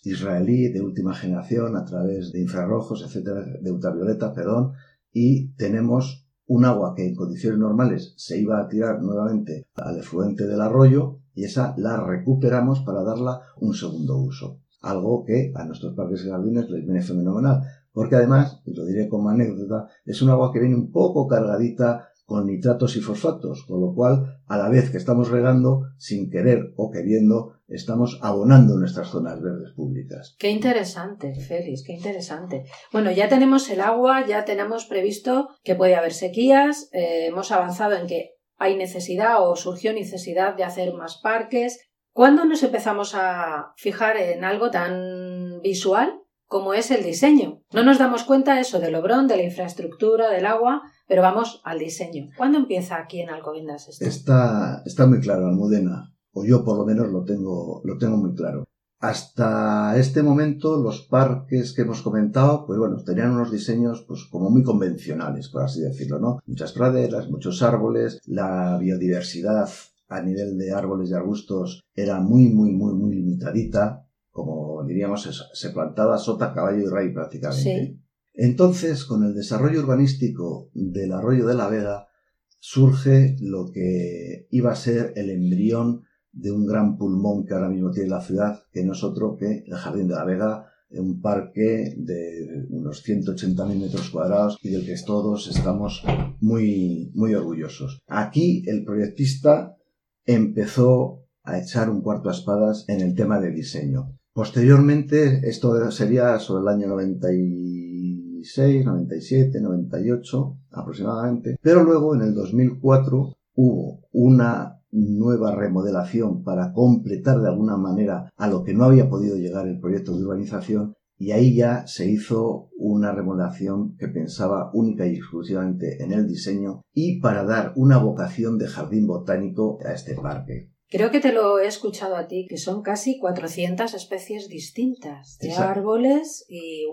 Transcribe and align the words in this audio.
israelí, 0.03 0.67
de 0.67 0.81
última 0.81 1.13
generación, 1.13 1.77
a 1.77 1.85
través 1.85 2.33
de 2.33 2.41
infrarrojos, 2.41 3.03
etcétera, 3.05 3.45
de 3.61 3.71
ultravioleta, 3.71 4.33
perdón, 4.33 4.73
y 5.13 5.53
tenemos 5.53 6.20
un 6.51 6.65
agua 6.65 6.93
que 6.93 7.07
en 7.07 7.15
condiciones 7.15 7.59
normales 7.59 8.13
se 8.17 8.37
iba 8.37 8.59
a 8.59 8.67
tirar 8.67 9.01
nuevamente 9.01 9.67
al 9.75 9.97
efluente 9.97 10.45
del 10.45 10.59
arroyo 10.59 11.19
y 11.33 11.45
esa 11.45 11.73
la 11.77 11.95
recuperamos 12.05 12.81
para 12.81 13.03
darla 13.03 13.39
un 13.61 13.73
segundo 13.73 14.17
uso. 14.17 14.59
Algo 14.81 15.23
que 15.23 15.53
a 15.55 15.63
nuestros 15.63 15.95
parques 15.95 16.25
jardines 16.25 16.69
les 16.69 16.83
viene 16.83 17.01
fenomenal, 17.01 17.61
porque 17.93 18.17
además, 18.17 18.61
y 18.65 18.73
lo 18.73 18.83
diré 18.83 19.07
como 19.07 19.29
anécdota, 19.29 19.87
es 20.03 20.21
un 20.21 20.29
agua 20.29 20.51
que 20.51 20.59
viene 20.59 20.75
un 20.75 20.91
poco 20.91 21.25
cargadita 21.25 22.09
con 22.31 22.47
nitratos 22.47 22.95
y 22.95 23.01
fosfatos, 23.01 23.65
con 23.67 23.81
lo 23.81 23.93
cual, 23.93 24.39
a 24.47 24.57
la 24.57 24.69
vez 24.69 24.89
que 24.89 24.95
estamos 24.95 25.29
regando, 25.29 25.81
sin 25.97 26.29
querer 26.29 26.71
o 26.77 26.89
queriendo, 26.89 27.55
estamos 27.67 28.19
abonando 28.21 28.77
nuestras 28.77 29.09
zonas 29.09 29.41
verdes 29.41 29.73
públicas. 29.75 30.37
Qué 30.39 30.49
interesante, 30.49 31.35
Félix, 31.35 31.83
qué 31.85 31.91
interesante. 31.91 32.63
Bueno, 32.93 33.11
ya 33.11 33.27
tenemos 33.27 33.69
el 33.69 33.81
agua, 33.81 34.25
ya 34.25 34.45
tenemos 34.45 34.85
previsto 34.85 35.49
que 35.61 35.75
puede 35.75 35.95
haber 35.95 36.13
sequías, 36.13 36.87
eh, 36.93 37.25
hemos 37.25 37.51
avanzado 37.51 37.97
en 37.97 38.07
que 38.07 38.29
hay 38.57 38.77
necesidad 38.77 39.45
o 39.45 39.57
surgió 39.57 39.91
necesidad 39.91 40.55
de 40.55 40.63
hacer 40.63 40.93
más 40.93 41.19
parques. 41.21 41.81
¿Cuándo 42.13 42.45
nos 42.45 42.63
empezamos 42.63 43.13
a 43.13 43.73
fijar 43.75 44.15
en 44.15 44.45
algo 44.45 44.71
tan 44.71 45.59
visual 45.61 46.21
como 46.45 46.73
es 46.73 46.91
el 46.91 47.03
diseño? 47.03 47.61
No 47.73 47.83
nos 47.83 47.97
damos 47.97 48.23
cuenta 48.23 48.61
eso 48.61 48.79
del 48.79 48.95
obrón, 48.95 49.27
de 49.27 49.35
la 49.35 49.43
infraestructura, 49.43 50.29
del 50.29 50.45
agua, 50.45 50.81
pero 51.11 51.23
vamos 51.23 51.59
al 51.65 51.77
diseño. 51.77 52.29
¿Cuándo 52.37 52.57
empieza 52.57 52.95
aquí 52.95 53.19
en 53.19 53.29
Alcobendas 53.29 53.89
esto? 53.89 54.05
Está, 54.05 54.81
está 54.85 55.07
muy 55.07 55.19
claro, 55.19 55.45
Almudena, 55.45 56.15
o 56.31 56.45
yo 56.45 56.63
por 56.63 56.77
lo 56.77 56.85
menos 56.85 57.09
lo 57.09 57.25
tengo, 57.25 57.81
lo 57.83 57.97
tengo 57.97 58.15
muy 58.15 58.33
claro. 58.33 58.63
Hasta 59.01 59.97
este 59.97 60.23
momento 60.23 60.81
los 60.81 61.01
parques 61.01 61.73
que 61.73 61.81
hemos 61.81 62.01
comentado, 62.01 62.65
pues 62.65 62.79
bueno, 62.79 63.03
tenían 63.03 63.31
unos 63.31 63.51
diseños 63.51 64.05
pues 64.07 64.23
como 64.31 64.49
muy 64.49 64.63
convencionales, 64.63 65.49
por 65.49 65.63
así 65.63 65.81
decirlo, 65.81 66.17
¿no? 66.17 66.39
Muchas 66.45 66.71
praderas, 66.71 67.29
muchos 67.29 67.61
árboles, 67.61 68.21
la 68.25 68.77
biodiversidad 68.77 69.67
a 70.07 70.21
nivel 70.21 70.57
de 70.57 70.71
árboles 70.71 71.09
y 71.09 71.13
arbustos 71.13 71.83
era 71.93 72.21
muy, 72.21 72.47
muy, 72.47 72.71
muy, 72.71 72.93
muy 72.93 73.15
limitadita, 73.15 74.07
como 74.31 74.85
diríamos, 74.85 75.49
se 75.51 75.69
plantaba 75.71 76.17
sota, 76.17 76.53
caballo 76.53 76.79
y 76.79 76.89
rey 76.89 77.13
prácticamente. 77.13 78.00
Entonces, 78.33 79.05
con 79.05 79.23
el 79.23 79.33
desarrollo 79.33 79.81
urbanístico 79.81 80.69
del 80.73 81.11
arroyo 81.11 81.45
de 81.45 81.55
la 81.55 81.67
Vega, 81.67 82.07
surge 82.59 83.35
lo 83.41 83.71
que 83.71 84.47
iba 84.51 84.71
a 84.71 84.75
ser 84.75 85.13
el 85.15 85.29
embrión 85.29 86.03
de 86.31 86.51
un 86.51 86.65
gran 86.65 86.97
pulmón 86.97 87.45
que 87.45 87.53
ahora 87.53 87.69
mismo 87.69 87.91
tiene 87.91 88.09
la 88.09 88.21
ciudad, 88.21 88.63
que 88.71 88.83
no 88.83 88.93
es 88.93 89.03
otro 89.03 89.35
que 89.35 89.63
el 89.65 89.73
Jardín 89.73 90.07
de 90.07 90.15
la 90.15 90.23
Vega, 90.23 90.71
un 90.91 91.21
parque 91.21 91.93
de 91.97 92.65
unos 92.69 93.03
180.000 93.05 93.79
metros 93.79 94.09
cuadrados 94.09 94.57
y 94.61 94.69
del 94.69 94.85
que 94.85 94.95
todos 95.05 95.47
estamos 95.47 96.03
muy, 96.39 97.11
muy 97.15 97.33
orgullosos. 97.33 98.01
Aquí 98.07 98.63
el 98.67 98.83
proyectista 98.83 99.77
empezó 100.25 101.23
a 101.43 101.59
echar 101.59 101.89
un 101.89 102.01
cuarto 102.01 102.29
a 102.29 102.33
espadas 102.33 102.85
en 102.87 103.01
el 103.01 103.15
tema 103.15 103.39
de 103.39 103.51
diseño. 103.51 104.17
Posteriormente, 104.33 105.41
esto 105.49 105.91
sería 105.91 106.39
sobre 106.39 106.61
el 106.63 106.67
año 106.69 106.87
90 106.87 107.33
96, 108.41 108.85
97, 108.85 109.61
98 109.61 110.57
aproximadamente. 110.71 111.57
Pero 111.61 111.83
luego 111.83 112.15
en 112.15 112.21
el 112.21 112.33
2004 112.33 113.33
hubo 113.55 114.01
una 114.11 114.79
nueva 114.91 115.55
remodelación 115.55 116.43
para 116.43 116.73
completar 116.73 117.39
de 117.39 117.49
alguna 117.49 117.77
manera 117.77 118.29
a 118.35 118.47
lo 118.47 118.63
que 118.63 118.73
no 118.73 118.85
había 118.85 119.09
podido 119.09 119.37
llegar 119.37 119.67
el 119.67 119.79
proyecto 119.79 120.17
de 120.17 120.23
urbanización 120.23 120.95
y 121.17 121.31
ahí 121.31 121.55
ya 121.55 121.85
se 121.85 122.09
hizo 122.09 122.71
una 122.77 123.11
remodelación 123.11 123.95
que 123.95 124.07
pensaba 124.07 124.71
única 124.73 125.05
y 125.05 125.15
exclusivamente 125.15 126.03
en 126.03 126.11
el 126.11 126.27
diseño 126.27 126.81
y 126.93 127.21
para 127.21 127.43
dar 127.43 127.73
una 127.75 127.99
vocación 127.99 128.57
de 128.57 128.67
jardín 128.67 129.05
botánico 129.05 129.77
a 129.85 129.93
este 129.93 130.15
parque. 130.15 130.71
Creo 130.89 131.11
que 131.11 131.21
te 131.21 131.31
lo 131.31 131.59
he 131.59 131.67
escuchado 131.67 132.17
a 132.17 132.27
ti, 132.27 132.47
que 132.49 132.57
son 132.57 132.81
casi 132.81 133.17
400 133.17 133.93
especies 133.93 134.49
distintas 134.49 135.37
de 135.39 135.53
árboles 135.53 136.43
y 136.49 136.85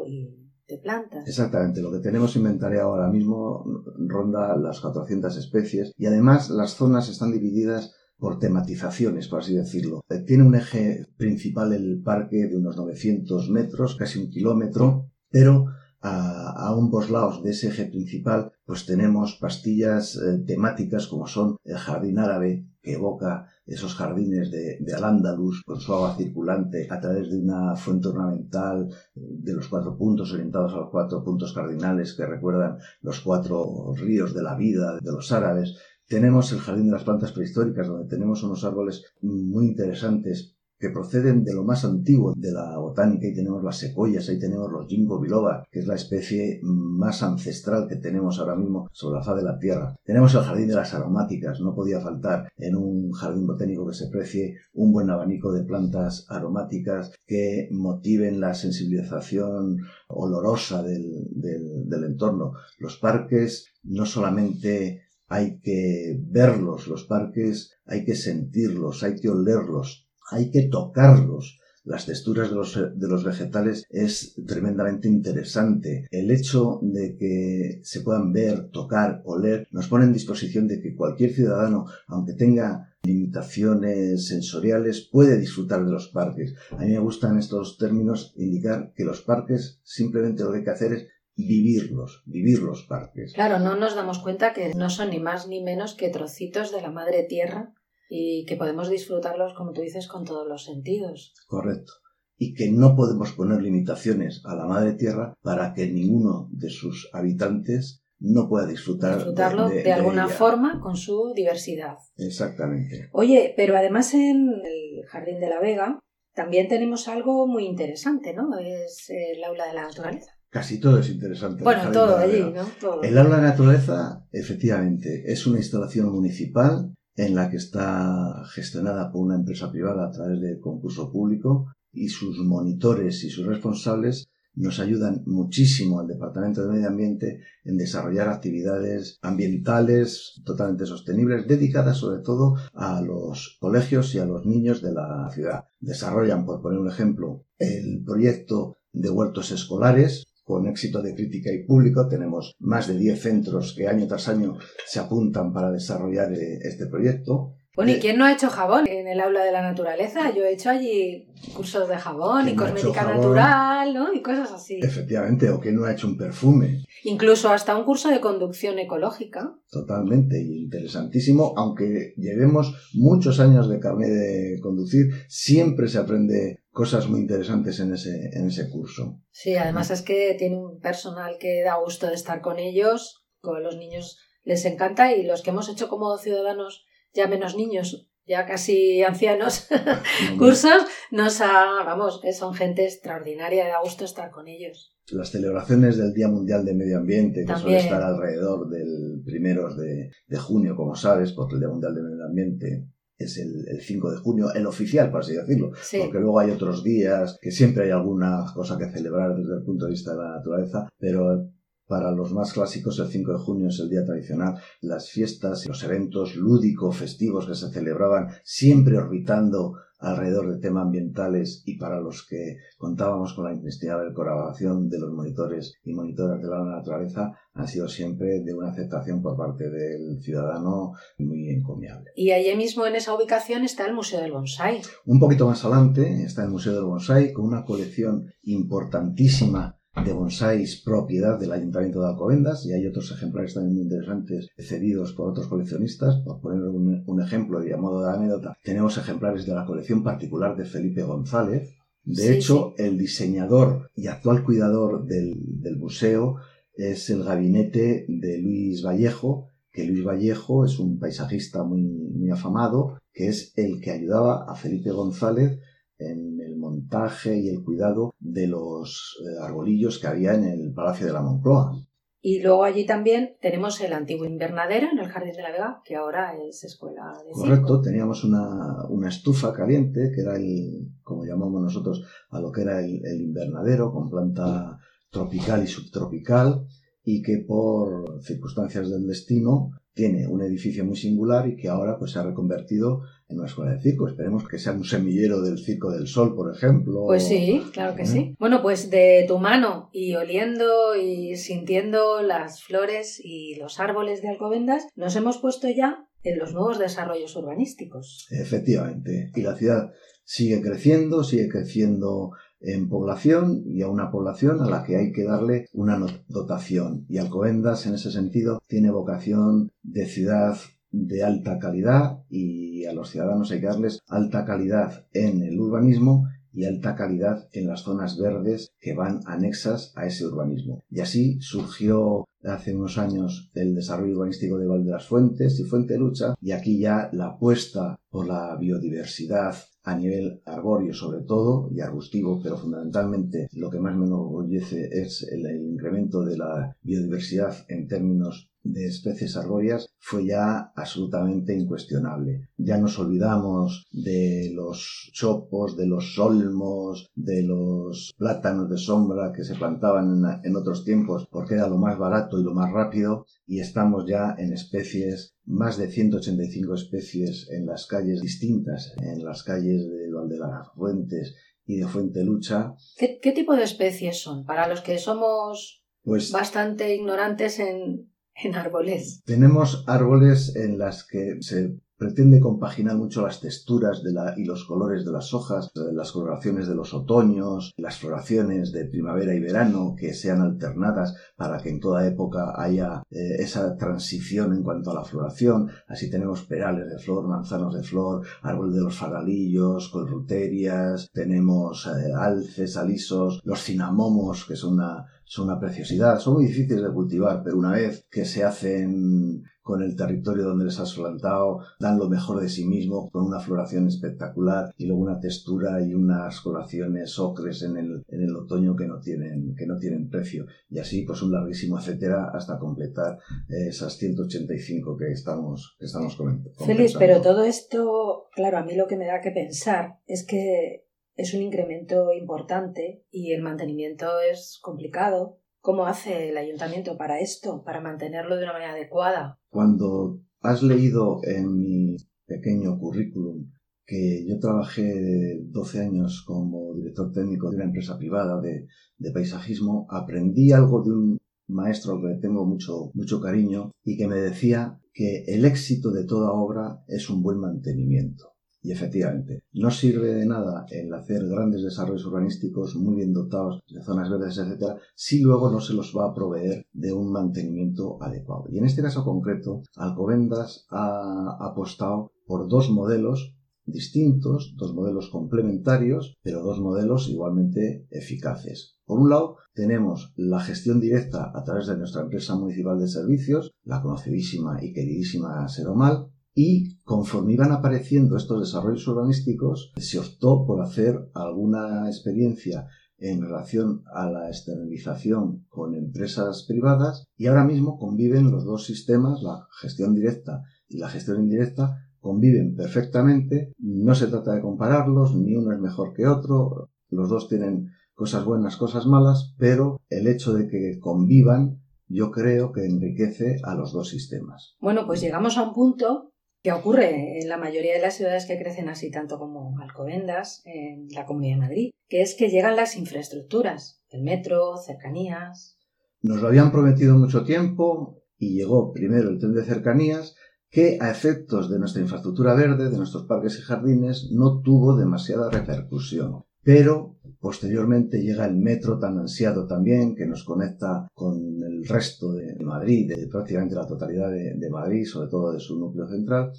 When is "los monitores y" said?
225.01-225.92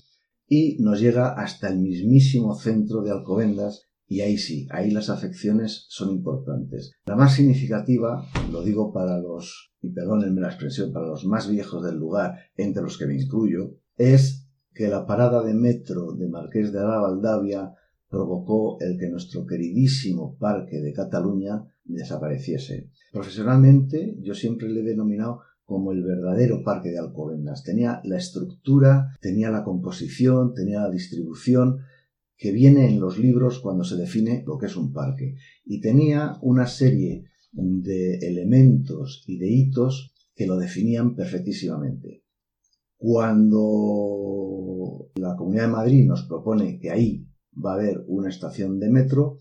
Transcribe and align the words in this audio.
y 0.47 0.77
nos 0.79 1.01
llega 1.01 1.33
hasta 1.33 1.67
el 1.67 1.79
mismísimo 1.79 2.55
centro 2.55 3.01
de 3.01 3.11
Alcobendas, 3.11 3.89
y 4.07 4.21
ahí 4.21 4.37
sí, 4.37 4.67
ahí 4.71 4.89
las 4.89 5.09
afecciones 5.09 5.85
son 5.89 6.11
importantes. 6.11 6.93
La 7.05 7.17
más 7.17 7.33
significativa, 7.33 8.25
lo 8.49 8.63
digo 8.63 8.93
para 8.93 9.19
los, 9.19 9.73
y 9.81 9.89
perdónenme 9.89 10.39
la 10.39 10.47
expresión, 10.47 10.93
para 10.93 11.07
los 11.07 11.25
más 11.25 11.49
viejos 11.49 11.83
del 11.83 11.97
lugar, 11.97 12.35
entre 12.55 12.81
los 12.81 12.97
que 12.97 13.05
me 13.05 13.21
incluyo, 13.21 13.75
es 13.97 14.47
que 14.73 14.87
la 14.87 15.05
parada 15.05 15.43
de 15.43 15.53
metro 15.53 16.13
de 16.13 16.29
Marqués 16.29 16.71
de 16.71 16.79
la 16.79 16.99
Valdavia 16.99 17.73
provocó 18.09 18.77
el 18.81 18.97
que 18.97 19.09
nuestro 19.09 19.45
queridísimo 19.45 20.35
Parque 20.37 20.81
de 20.81 20.91
Cataluña 20.91 21.63
desapareciese. 21.85 22.89
Profesionalmente, 23.11 24.17
yo 24.21 24.33
siempre 24.33 24.67
le 24.69 24.81
he 24.81 24.83
denominado 24.83 25.41
como 25.63 25.91
el 25.91 26.03
verdadero 26.03 26.63
parque 26.63 26.89
de 26.89 26.97
Alcobendas. 26.97 27.63
Tenía 27.63 28.01
la 28.03 28.17
estructura, 28.17 29.15
tenía 29.21 29.51
la 29.51 29.63
composición, 29.63 30.55
tenía 30.55 30.81
la 30.81 30.89
distribución 30.89 31.77
que 32.35 32.51
viene 32.51 32.89
en 32.89 32.99
los 32.99 33.19
libros 33.19 33.59
cuando 33.59 33.83
se 33.83 33.95
define 33.95 34.43
lo 34.47 34.57
que 34.57 34.65
es 34.65 34.75
un 34.75 34.91
parque. 34.91 35.35
Y 35.65 35.79
tenía 35.79 36.39
una 36.41 36.65
serie 36.65 37.25
de 37.51 38.17
elementos 38.17 39.23
y 39.27 39.37
de 39.37 39.47
hitos 39.51 40.11
que 40.33 40.47
lo 40.47 40.57
definían 40.57 41.15
perfectísimamente. 41.15 42.23
Cuando 42.97 43.59
la 45.15 45.35
Comunidad 45.35 45.65
de 45.65 45.71
Madrid 45.71 46.07
nos 46.07 46.23
propone 46.23 46.79
que 46.79 46.89
ahí 46.89 47.28
va 47.53 47.71
a 47.71 47.75
haber 47.75 48.03
una 48.07 48.29
estación 48.29 48.79
de 48.79 48.89
metro, 48.89 49.37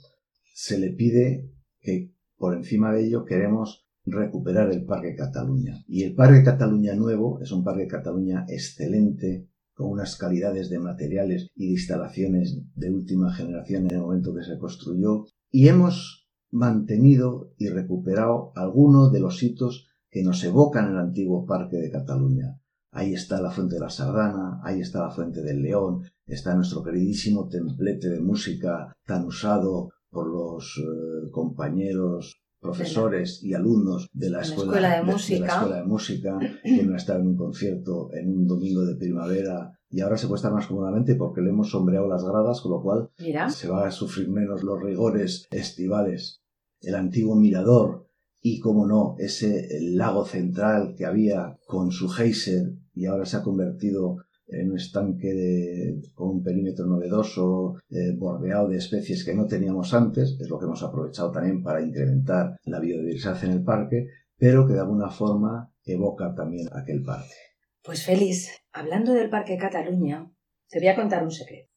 se 0.54 0.78
le 0.78 0.90
pide 0.92 1.50
que 1.80 2.12
por 2.36 2.54
encima 2.54 2.92
de 2.92 3.06
ello 3.06 3.24
queremos 3.24 3.88
recuperar 4.04 4.70
el 4.70 4.84
Parque 4.84 5.14
Cataluña. 5.14 5.84
Y 5.86 6.02
el 6.02 6.14
Parque 6.14 6.42
Cataluña 6.42 6.94
nuevo 6.94 7.40
es 7.40 7.52
un 7.52 7.64
Parque 7.64 7.86
Cataluña 7.86 8.44
excelente, 8.48 9.48
con 9.74 9.90
unas 9.90 10.16
calidades 10.16 10.70
de 10.70 10.78
materiales 10.78 11.48
y 11.54 11.66
de 11.66 11.72
instalaciones 11.72 12.58
de 12.74 12.90
última 12.90 13.32
generación 13.32 13.84
en 13.84 13.96
el 13.96 14.00
momento 14.00 14.34
que 14.34 14.42
se 14.42 14.58
construyó. 14.58 15.26
Y 15.50 15.68
hemos 15.68 16.28
mantenido 16.50 17.52
y 17.58 17.68
recuperado 17.68 18.52
algunos 18.56 19.12
de 19.12 19.20
los 19.20 19.42
hitos 19.42 19.88
que 20.10 20.22
nos 20.22 20.42
evocan 20.42 20.90
el 20.90 20.98
antiguo 20.98 21.46
Parque 21.46 21.76
de 21.76 21.90
Cataluña. 21.90 22.60
Ahí 22.90 23.12
está 23.12 23.40
la 23.40 23.50
Fuente 23.50 23.74
de 23.74 23.82
la 23.82 23.90
Sardana, 23.90 24.60
ahí 24.64 24.80
está 24.80 25.00
la 25.00 25.10
Fuente 25.10 25.42
del 25.42 25.62
León, 25.62 26.02
está 26.28 26.54
nuestro 26.54 26.82
queridísimo 26.82 27.48
templete 27.48 28.08
de 28.08 28.20
música 28.20 28.92
tan 29.04 29.24
usado 29.24 29.90
por 30.10 30.28
los 30.28 30.78
eh, 30.78 31.30
compañeros 31.30 32.36
profesores 32.60 33.42
y 33.42 33.54
alumnos 33.54 34.08
de 34.12 34.30
la, 34.30 34.42
escuela, 34.42 34.96
de, 34.96 35.02
música. 35.02 35.46
la 35.46 35.46
escuela 35.46 35.76
de 35.76 35.84
música 35.84 36.38
que 36.62 36.82
no 36.82 36.96
está 36.96 37.16
en 37.16 37.28
un 37.28 37.36
concierto 37.36 38.10
en 38.12 38.30
un 38.30 38.46
domingo 38.46 38.84
de 38.84 38.96
primavera 38.96 39.72
y 39.90 40.00
ahora 40.00 40.18
se 40.18 40.26
puede 40.26 40.38
estar 40.38 40.52
más 40.52 40.66
cómodamente 40.66 41.14
porque 41.14 41.40
le 41.40 41.50
hemos 41.50 41.70
sombreado 41.70 42.08
las 42.08 42.24
gradas, 42.24 42.60
con 42.60 42.72
lo 42.72 42.82
cual 42.82 43.10
se 43.48 43.68
va 43.68 43.86
a 43.86 43.90
sufrir 43.90 44.28
menos 44.28 44.62
los 44.62 44.82
rigores 44.82 45.46
estivales. 45.50 46.42
El 46.80 46.94
antiguo 46.94 47.36
mirador 47.36 48.06
y, 48.42 48.60
como 48.60 48.86
no, 48.86 49.14
ese 49.18 49.66
lago 49.80 50.24
central 50.24 50.94
que 50.96 51.06
había 51.06 51.58
con 51.66 51.90
su 51.90 52.08
geyser 52.08 52.74
y 52.92 53.06
ahora 53.06 53.24
se 53.24 53.38
ha 53.38 53.42
convertido 53.42 54.16
en 54.48 54.70
un 54.70 54.76
estanque 54.76 56.00
con 56.14 56.28
un 56.28 56.42
perímetro 56.42 56.86
novedoso, 56.86 57.76
eh, 57.90 58.12
bordeado 58.16 58.68
de 58.68 58.78
especies 58.78 59.24
que 59.24 59.34
no 59.34 59.46
teníamos 59.46 59.92
antes, 59.94 60.36
es 60.40 60.48
lo 60.48 60.58
que 60.58 60.64
hemos 60.64 60.82
aprovechado 60.82 61.30
también 61.30 61.62
para 61.62 61.82
incrementar 61.82 62.56
la 62.64 62.80
biodiversidad 62.80 63.44
en 63.44 63.52
el 63.52 63.62
parque, 63.62 64.06
pero 64.36 64.66
que 64.66 64.74
de 64.74 64.80
alguna 64.80 65.10
forma 65.10 65.72
evoca 65.84 66.34
también 66.34 66.68
aquel 66.72 67.02
parque. 67.02 67.34
Pues 67.82 68.04
Félix, 68.04 68.50
hablando 68.72 69.12
del 69.12 69.30
Parque 69.30 69.56
Cataluña, 69.56 70.30
te 70.68 70.78
voy 70.78 70.88
a 70.88 70.96
contar 70.96 71.22
un 71.22 71.30
secreto. 71.30 71.70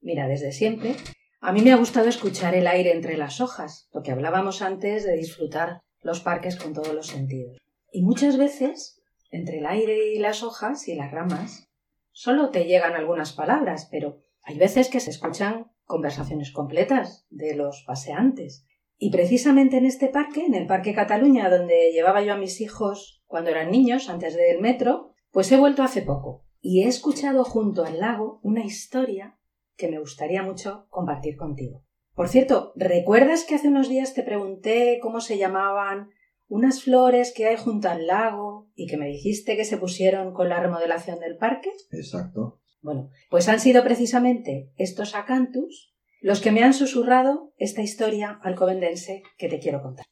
Mira, 0.00 0.26
desde 0.26 0.52
siempre, 0.52 0.96
a 1.40 1.52
mí 1.52 1.62
me 1.62 1.72
ha 1.72 1.76
gustado 1.76 2.08
escuchar 2.08 2.54
el 2.54 2.66
aire 2.66 2.92
entre 2.92 3.16
las 3.16 3.40
hojas, 3.40 3.88
lo 3.92 4.02
que 4.02 4.12
hablábamos 4.12 4.62
antes 4.62 5.04
de 5.04 5.16
disfrutar 5.16 5.80
los 6.02 6.20
parques 6.20 6.56
con 6.56 6.72
todos 6.72 6.94
los 6.94 7.06
sentidos. 7.06 7.58
Y 7.92 8.02
muchas 8.02 8.36
veces, 8.36 9.02
entre 9.30 9.58
el 9.58 9.66
aire 9.66 10.14
y 10.14 10.18
las 10.18 10.42
hojas 10.42 10.88
y 10.88 10.94
las 10.94 11.10
ramas, 11.10 11.68
solo 12.14 12.48
te 12.48 12.64
llegan 12.64 12.94
algunas 12.94 13.32
palabras, 13.34 13.88
pero 13.90 14.20
hay 14.42 14.56
veces 14.56 14.88
que 14.88 15.00
se 15.00 15.10
escuchan 15.10 15.70
conversaciones 15.84 16.52
completas 16.52 17.26
de 17.28 17.54
los 17.54 17.84
paseantes. 17.86 18.64
Y 18.96 19.10
precisamente 19.10 19.76
en 19.76 19.84
este 19.84 20.08
parque, 20.08 20.46
en 20.46 20.54
el 20.54 20.66
Parque 20.66 20.94
Cataluña, 20.94 21.50
donde 21.50 21.90
llevaba 21.92 22.22
yo 22.22 22.32
a 22.32 22.38
mis 22.38 22.60
hijos 22.60 23.22
cuando 23.26 23.50
eran 23.50 23.70
niños, 23.70 24.08
antes 24.08 24.36
del 24.36 24.60
metro, 24.60 25.10
pues 25.32 25.50
he 25.52 25.58
vuelto 25.58 25.82
hace 25.82 26.00
poco 26.00 26.44
y 26.60 26.82
he 26.82 26.88
escuchado 26.88 27.44
junto 27.44 27.84
al 27.84 28.00
lago 28.00 28.40
una 28.42 28.64
historia 28.64 29.36
que 29.76 29.90
me 29.90 29.98
gustaría 29.98 30.42
mucho 30.42 30.86
compartir 30.88 31.36
contigo. 31.36 31.82
Por 32.14 32.28
cierto, 32.28 32.72
¿recuerdas 32.76 33.44
que 33.44 33.56
hace 33.56 33.68
unos 33.68 33.88
días 33.88 34.14
te 34.14 34.22
pregunté 34.22 35.00
cómo 35.02 35.20
se 35.20 35.36
llamaban 35.36 36.10
unas 36.48 36.82
flores 36.82 37.32
que 37.34 37.46
hay 37.46 37.56
junto 37.56 37.88
al 37.88 38.06
lago 38.06 38.70
y 38.74 38.86
que 38.86 38.96
me 38.96 39.06
dijiste 39.06 39.56
que 39.56 39.64
se 39.64 39.76
pusieron 39.76 40.32
con 40.32 40.48
la 40.48 40.60
remodelación 40.60 41.18
del 41.20 41.36
parque? 41.36 41.70
Exacto. 41.90 42.60
Bueno, 42.80 43.10
pues 43.30 43.48
han 43.48 43.60
sido 43.60 43.82
precisamente 43.82 44.72
estos 44.76 45.14
acantus 45.14 45.94
los 46.20 46.40
que 46.40 46.52
me 46.52 46.62
han 46.62 46.74
susurrado 46.74 47.52
esta 47.58 47.82
historia 47.82 48.40
alcobendense 48.42 49.22
que 49.36 49.48
te 49.48 49.58
quiero 49.58 49.82
contar. 49.82 50.06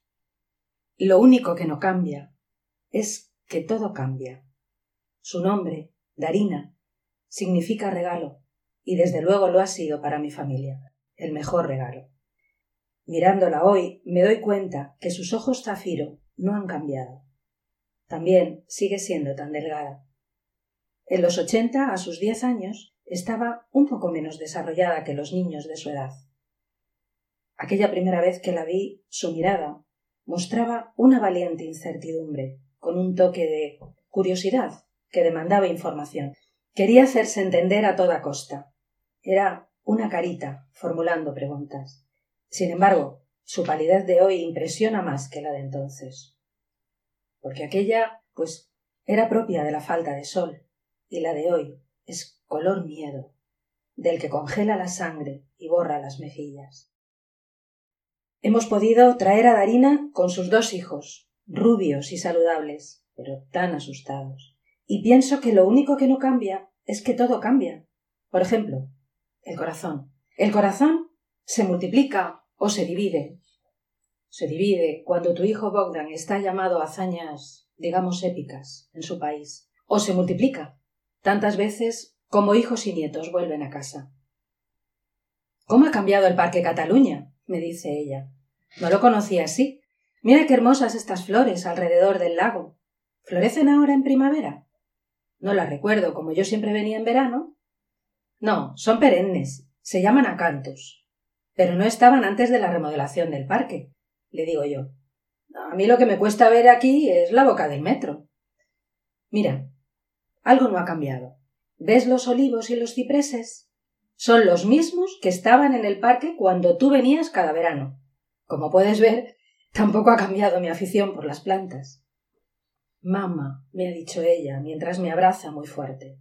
Lo 0.99 1.19
único 1.19 1.55
que 1.55 1.65
no 1.65 1.79
cambia 1.79 2.35
es 2.91 3.33
que 3.47 3.63
todo 3.63 3.93
cambia. 3.93 4.45
Su 5.21 5.41
nombre, 5.41 5.91
Darina, 6.15 6.77
significa 7.29 7.91
regalo, 7.91 8.43
y 8.85 8.97
desde 8.97 9.23
luego 9.23 9.49
lo 9.49 9.61
ha 9.61 9.67
sido 9.67 10.03
para 10.03 10.19
mi 10.19 10.31
familia, 10.31 10.81
el 11.17 11.33
mejor 11.33 11.67
regalo. 11.67 12.11
Mirándola 13.07 13.65
hoy, 13.65 14.03
me 14.05 14.23
doy 14.23 14.41
cuenta 14.41 14.97
que 15.01 15.11
sus 15.11 15.33
ojos 15.33 15.65
zafiro 15.65 16.19
no 16.37 16.55
han 16.55 16.67
cambiado. 16.67 17.23
También 18.07 18.65
sigue 18.69 18.99
siendo 18.99 19.35
tan 19.35 19.53
delgada. 19.53 20.05
En 21.07 21.23
los 21.23 21.39
ochenta, 21.39 21.93
a 21.93 21.97
sus 21.97 22.21
diez 22.21 22.45
años, 22.45 22.97
estaba 23.05 23.67
un 23.73 23.89
poco 23.89 24.11
menos 24.11 24.39
desarrollada 24.39 25.05
que 25.05 25.15
los 25.15 25.33
niños 25.33 25.67
de 25.67 25.77
su 25.77 25.91
edad. 25.91 26.11
Aquella 27.57 27.91
primera 27.91 28.21
vez 28.21 28.41
que 28.41 28.53
la 28.53 28.65
vi, 28.65 29.05
su 29.09 29.33
mirada 29.33 29.85
mostraba 30.25 30.93
una 30.97 31.21
valiente 31.21 31.65
incertidumbre, 31.65 32.61
con 32.79 32.99
un 32.99 33.15
toque 33.15 33.47
de 33.47 33.79
curiosidad 34.09 34.85
que 35.11 35.23
demandaba 35.23 35.67
información. 35.67 36.33
Quería 36.75 37.05
hacerse 37.05 37.43
entender 37.43 37.85
a 37.85 37.97
toda 37.97 38.23
costa. 38.23 38.73
Era 39.23 39.71
una 39.85 40.09
carita 40.09 40.69
formulando 40.73 41.35
preguntas. 41.35 42.07
Sin 42.49 42.71
embargo, 42.71 43.22
su 43.45 43.65
palidez 43.65 44.07
de 44.07 44.21
hoy 44.21 44.37
impresiona 44.43 45.03
más 45.03 45.29
que 45.29 45.43
la 45.43 45.53
de 45.53 45.61
entonces. 45.61 46.37
Porque 47.41 47.65
aquella, 47.65 48.23
pues, 48.35 48.73
era 49.05 49.29
propia 49.29 49.65
de 49.65 49.73
la 49.73 49.81
falta 49.81 50.15
de 50.15 50.25
sol, 50.25 50.67
y 51.09 51.21
la 51.21 51.35
de 51.35 51.53
hoy 51.53 51.83
es 52.07 52.43
color 52.47 52.87
miedo, 52.87 53.35
del 53.97 54.21
que 54.21 54.29
congela 54.29 54.77
la 54.77 54.89
sangre 54.89 55.45
y 55.59 55.69
borra 55.69 56.01
las 56.01 56.21
mejillas. 56.21 56.93
Hemos 58.41 58.67
podido 58.67 59.17
traer 59.17 59.47
a 59.47 59.55
Darina 59.55 60.11
con 60.13 60.31
sus 60.31 60.51
dos 60.51 60.73
hijos, 60.73 61.31
rubios 61.47 62.13
y 62.13 62.19
saludables, 62.19 63.05
pero 63.15 63.45
tan 63.51 63.75
asustados. 63.75 64.57
Y 64.87 65.03
pienso 65.03 65.41
que 65.41 65.53
lo 65.53 65.67
único 65.67 65.97
que 65.97 66.09
no 66.09 66.19
cambia 66.19 66.71
es 66.85 67.03
que 67.03 67.15
todo 67.15 67.41
cambia. 67.41 67.87
Por 68.31 68.43
ejemplo, 68.43 68.89
el 69.43 69.57
corazón. 69.57 70.13
El 70.37 70.51
corazón 70.51 71.11
se 71.45 71.65
multiplica 71.65 72.42
o 72.65 72.69
se 72.69 72.85
divide. 72.85 73.41
Se 74.29 74.47
divide 74.47 75.03
cuando 75.05 75.35
tu 75.35 75.43
hijo 75.43 75.73
Bogdan 75.73 76.13
está 76.13 76.39
llamado 76.39 76.81
a 76.81 76.85
hazañas, 76.85 77.69
digamos, 77.77 78.23
épicas 78.23 78.89
en 78.93 79.03
su 79.03 79.19
país. 79.19 79.69
O 79.87 79.99
se 79.99 80.15
multiplica 80.15 80.79
tantas 81.23 81.57
veces 81.57 82.17
como 82.29 82.55
hijos 82.55 82.87
y 82.87 82.93
nietos 82.93 83.33
vuelven 83.33 83.65
a 83.65 83.71
casa. 83.71 84.13
¿Cómo 85.67 85.87
ha 85.87 85.91
cambiado 85.91 86.29
el 86.29 86.37
Parque 86.37 86.63
Cataluña? 86.63 87.33
me 87.47 87.59
dice 87.59 87.99
ella. 87.99 88.31
No 88.81 88.91
lo 88.91 89.01
conocía 89.01 89.43
así. 89.43 89.81
Mira 90.23 90.47
qué 90.47 90.55
hermosas 90.55 90.95
estas 90.95 91.27
flores 91.27 91.67
alrededor 91.67 92.21
del 92.21 92.37
lago. 92.37 92.79
¿Florecen 93.25 93.69
ahora 93.69 93.93
en 93.93 94.05
primavera? 94.05 94.69
No 95.41 95.53
las 95.53 95.69
recuerdo, 95.69 96.15
como 96.15 96.31
yo 96.31 96.45
siempre 96.45 96.73
venía 96.73 96.97
en 96.97 97.05
verano. 97.05 97.57
No, 98.39 98.73
son 98.77 99.01
perennes. 99.01 99.67
Se 99.81 100.01
llaman 100.01 100.27
acantos. 100.27 101.02
Pero 101.55 101.75
no 101.75 101.85
estaban 101.85 102.25
antes 102.25 102.51
de 102.51 102.59
la 102.59 102.71
remodelación 102.73 103.31
del 103.31 103.47
parque, 103.47 103.93
le 104.31 104.45
digo 104.45 104.65
yo. 104.65 104.89
A 105.71 105.75
mí 105.75 105.87
lo 105.87 105.99
que 105.99 106.07
me 106.07 106.19
cuesta 106.19 106.49
ver 106.49 106.69
aquí 106.69 107.11
es 107.11 107.33
la 107.33 107.45
boca 107.45 107.69
del 107.69 107.83
metro. 107.83 108.27
Mira, 109.31 109.69
algo 110.43 110.69
no 110.69 110.79
ha 110.79 110.85
cambiado. 110.85 111.37
¿Ves 111.77 112.07
los 112.07 112.29
olivos 112.29 112.71
y 112.71 112.77
los 112.77 112.95
cipreses? 112.95 113.71
Son 114.17 114.47
los 114.47 114.67
mismos 114.67 115.19
que 115.21 115.29
estaban 115.29 115.75
en 115.75 115.85
el 115.85 115.99
parque 115.99 116.37
cuando 116.37 116.77
tú 116.77 116.91
venías 116.91 117.31
cada 117.31 117.53
verano. 117.53 117.99
Como 118.45 118.71
puedes 118.71 119.01
ver, 119.01 119.37
tampoco 119.73 120.11
ha 120.11 120.17
cambiado 120.17 120.61
mi 120.61 120.69
afición 120.69 121.15
por 121.15 121.25
las 121.25 121.41
plantas. 121.41 122.05
Mamá, 123.01 123.67
me 123.73 123.89
ha 123.89 123.91
dicho 123.91 124.23
ella 124.23 124.61
mientras 124.61 125.01
me 125.01 125.11
abraza 125.11 125.51
muy 125.51 125.67
fuerte. 125.67 126.19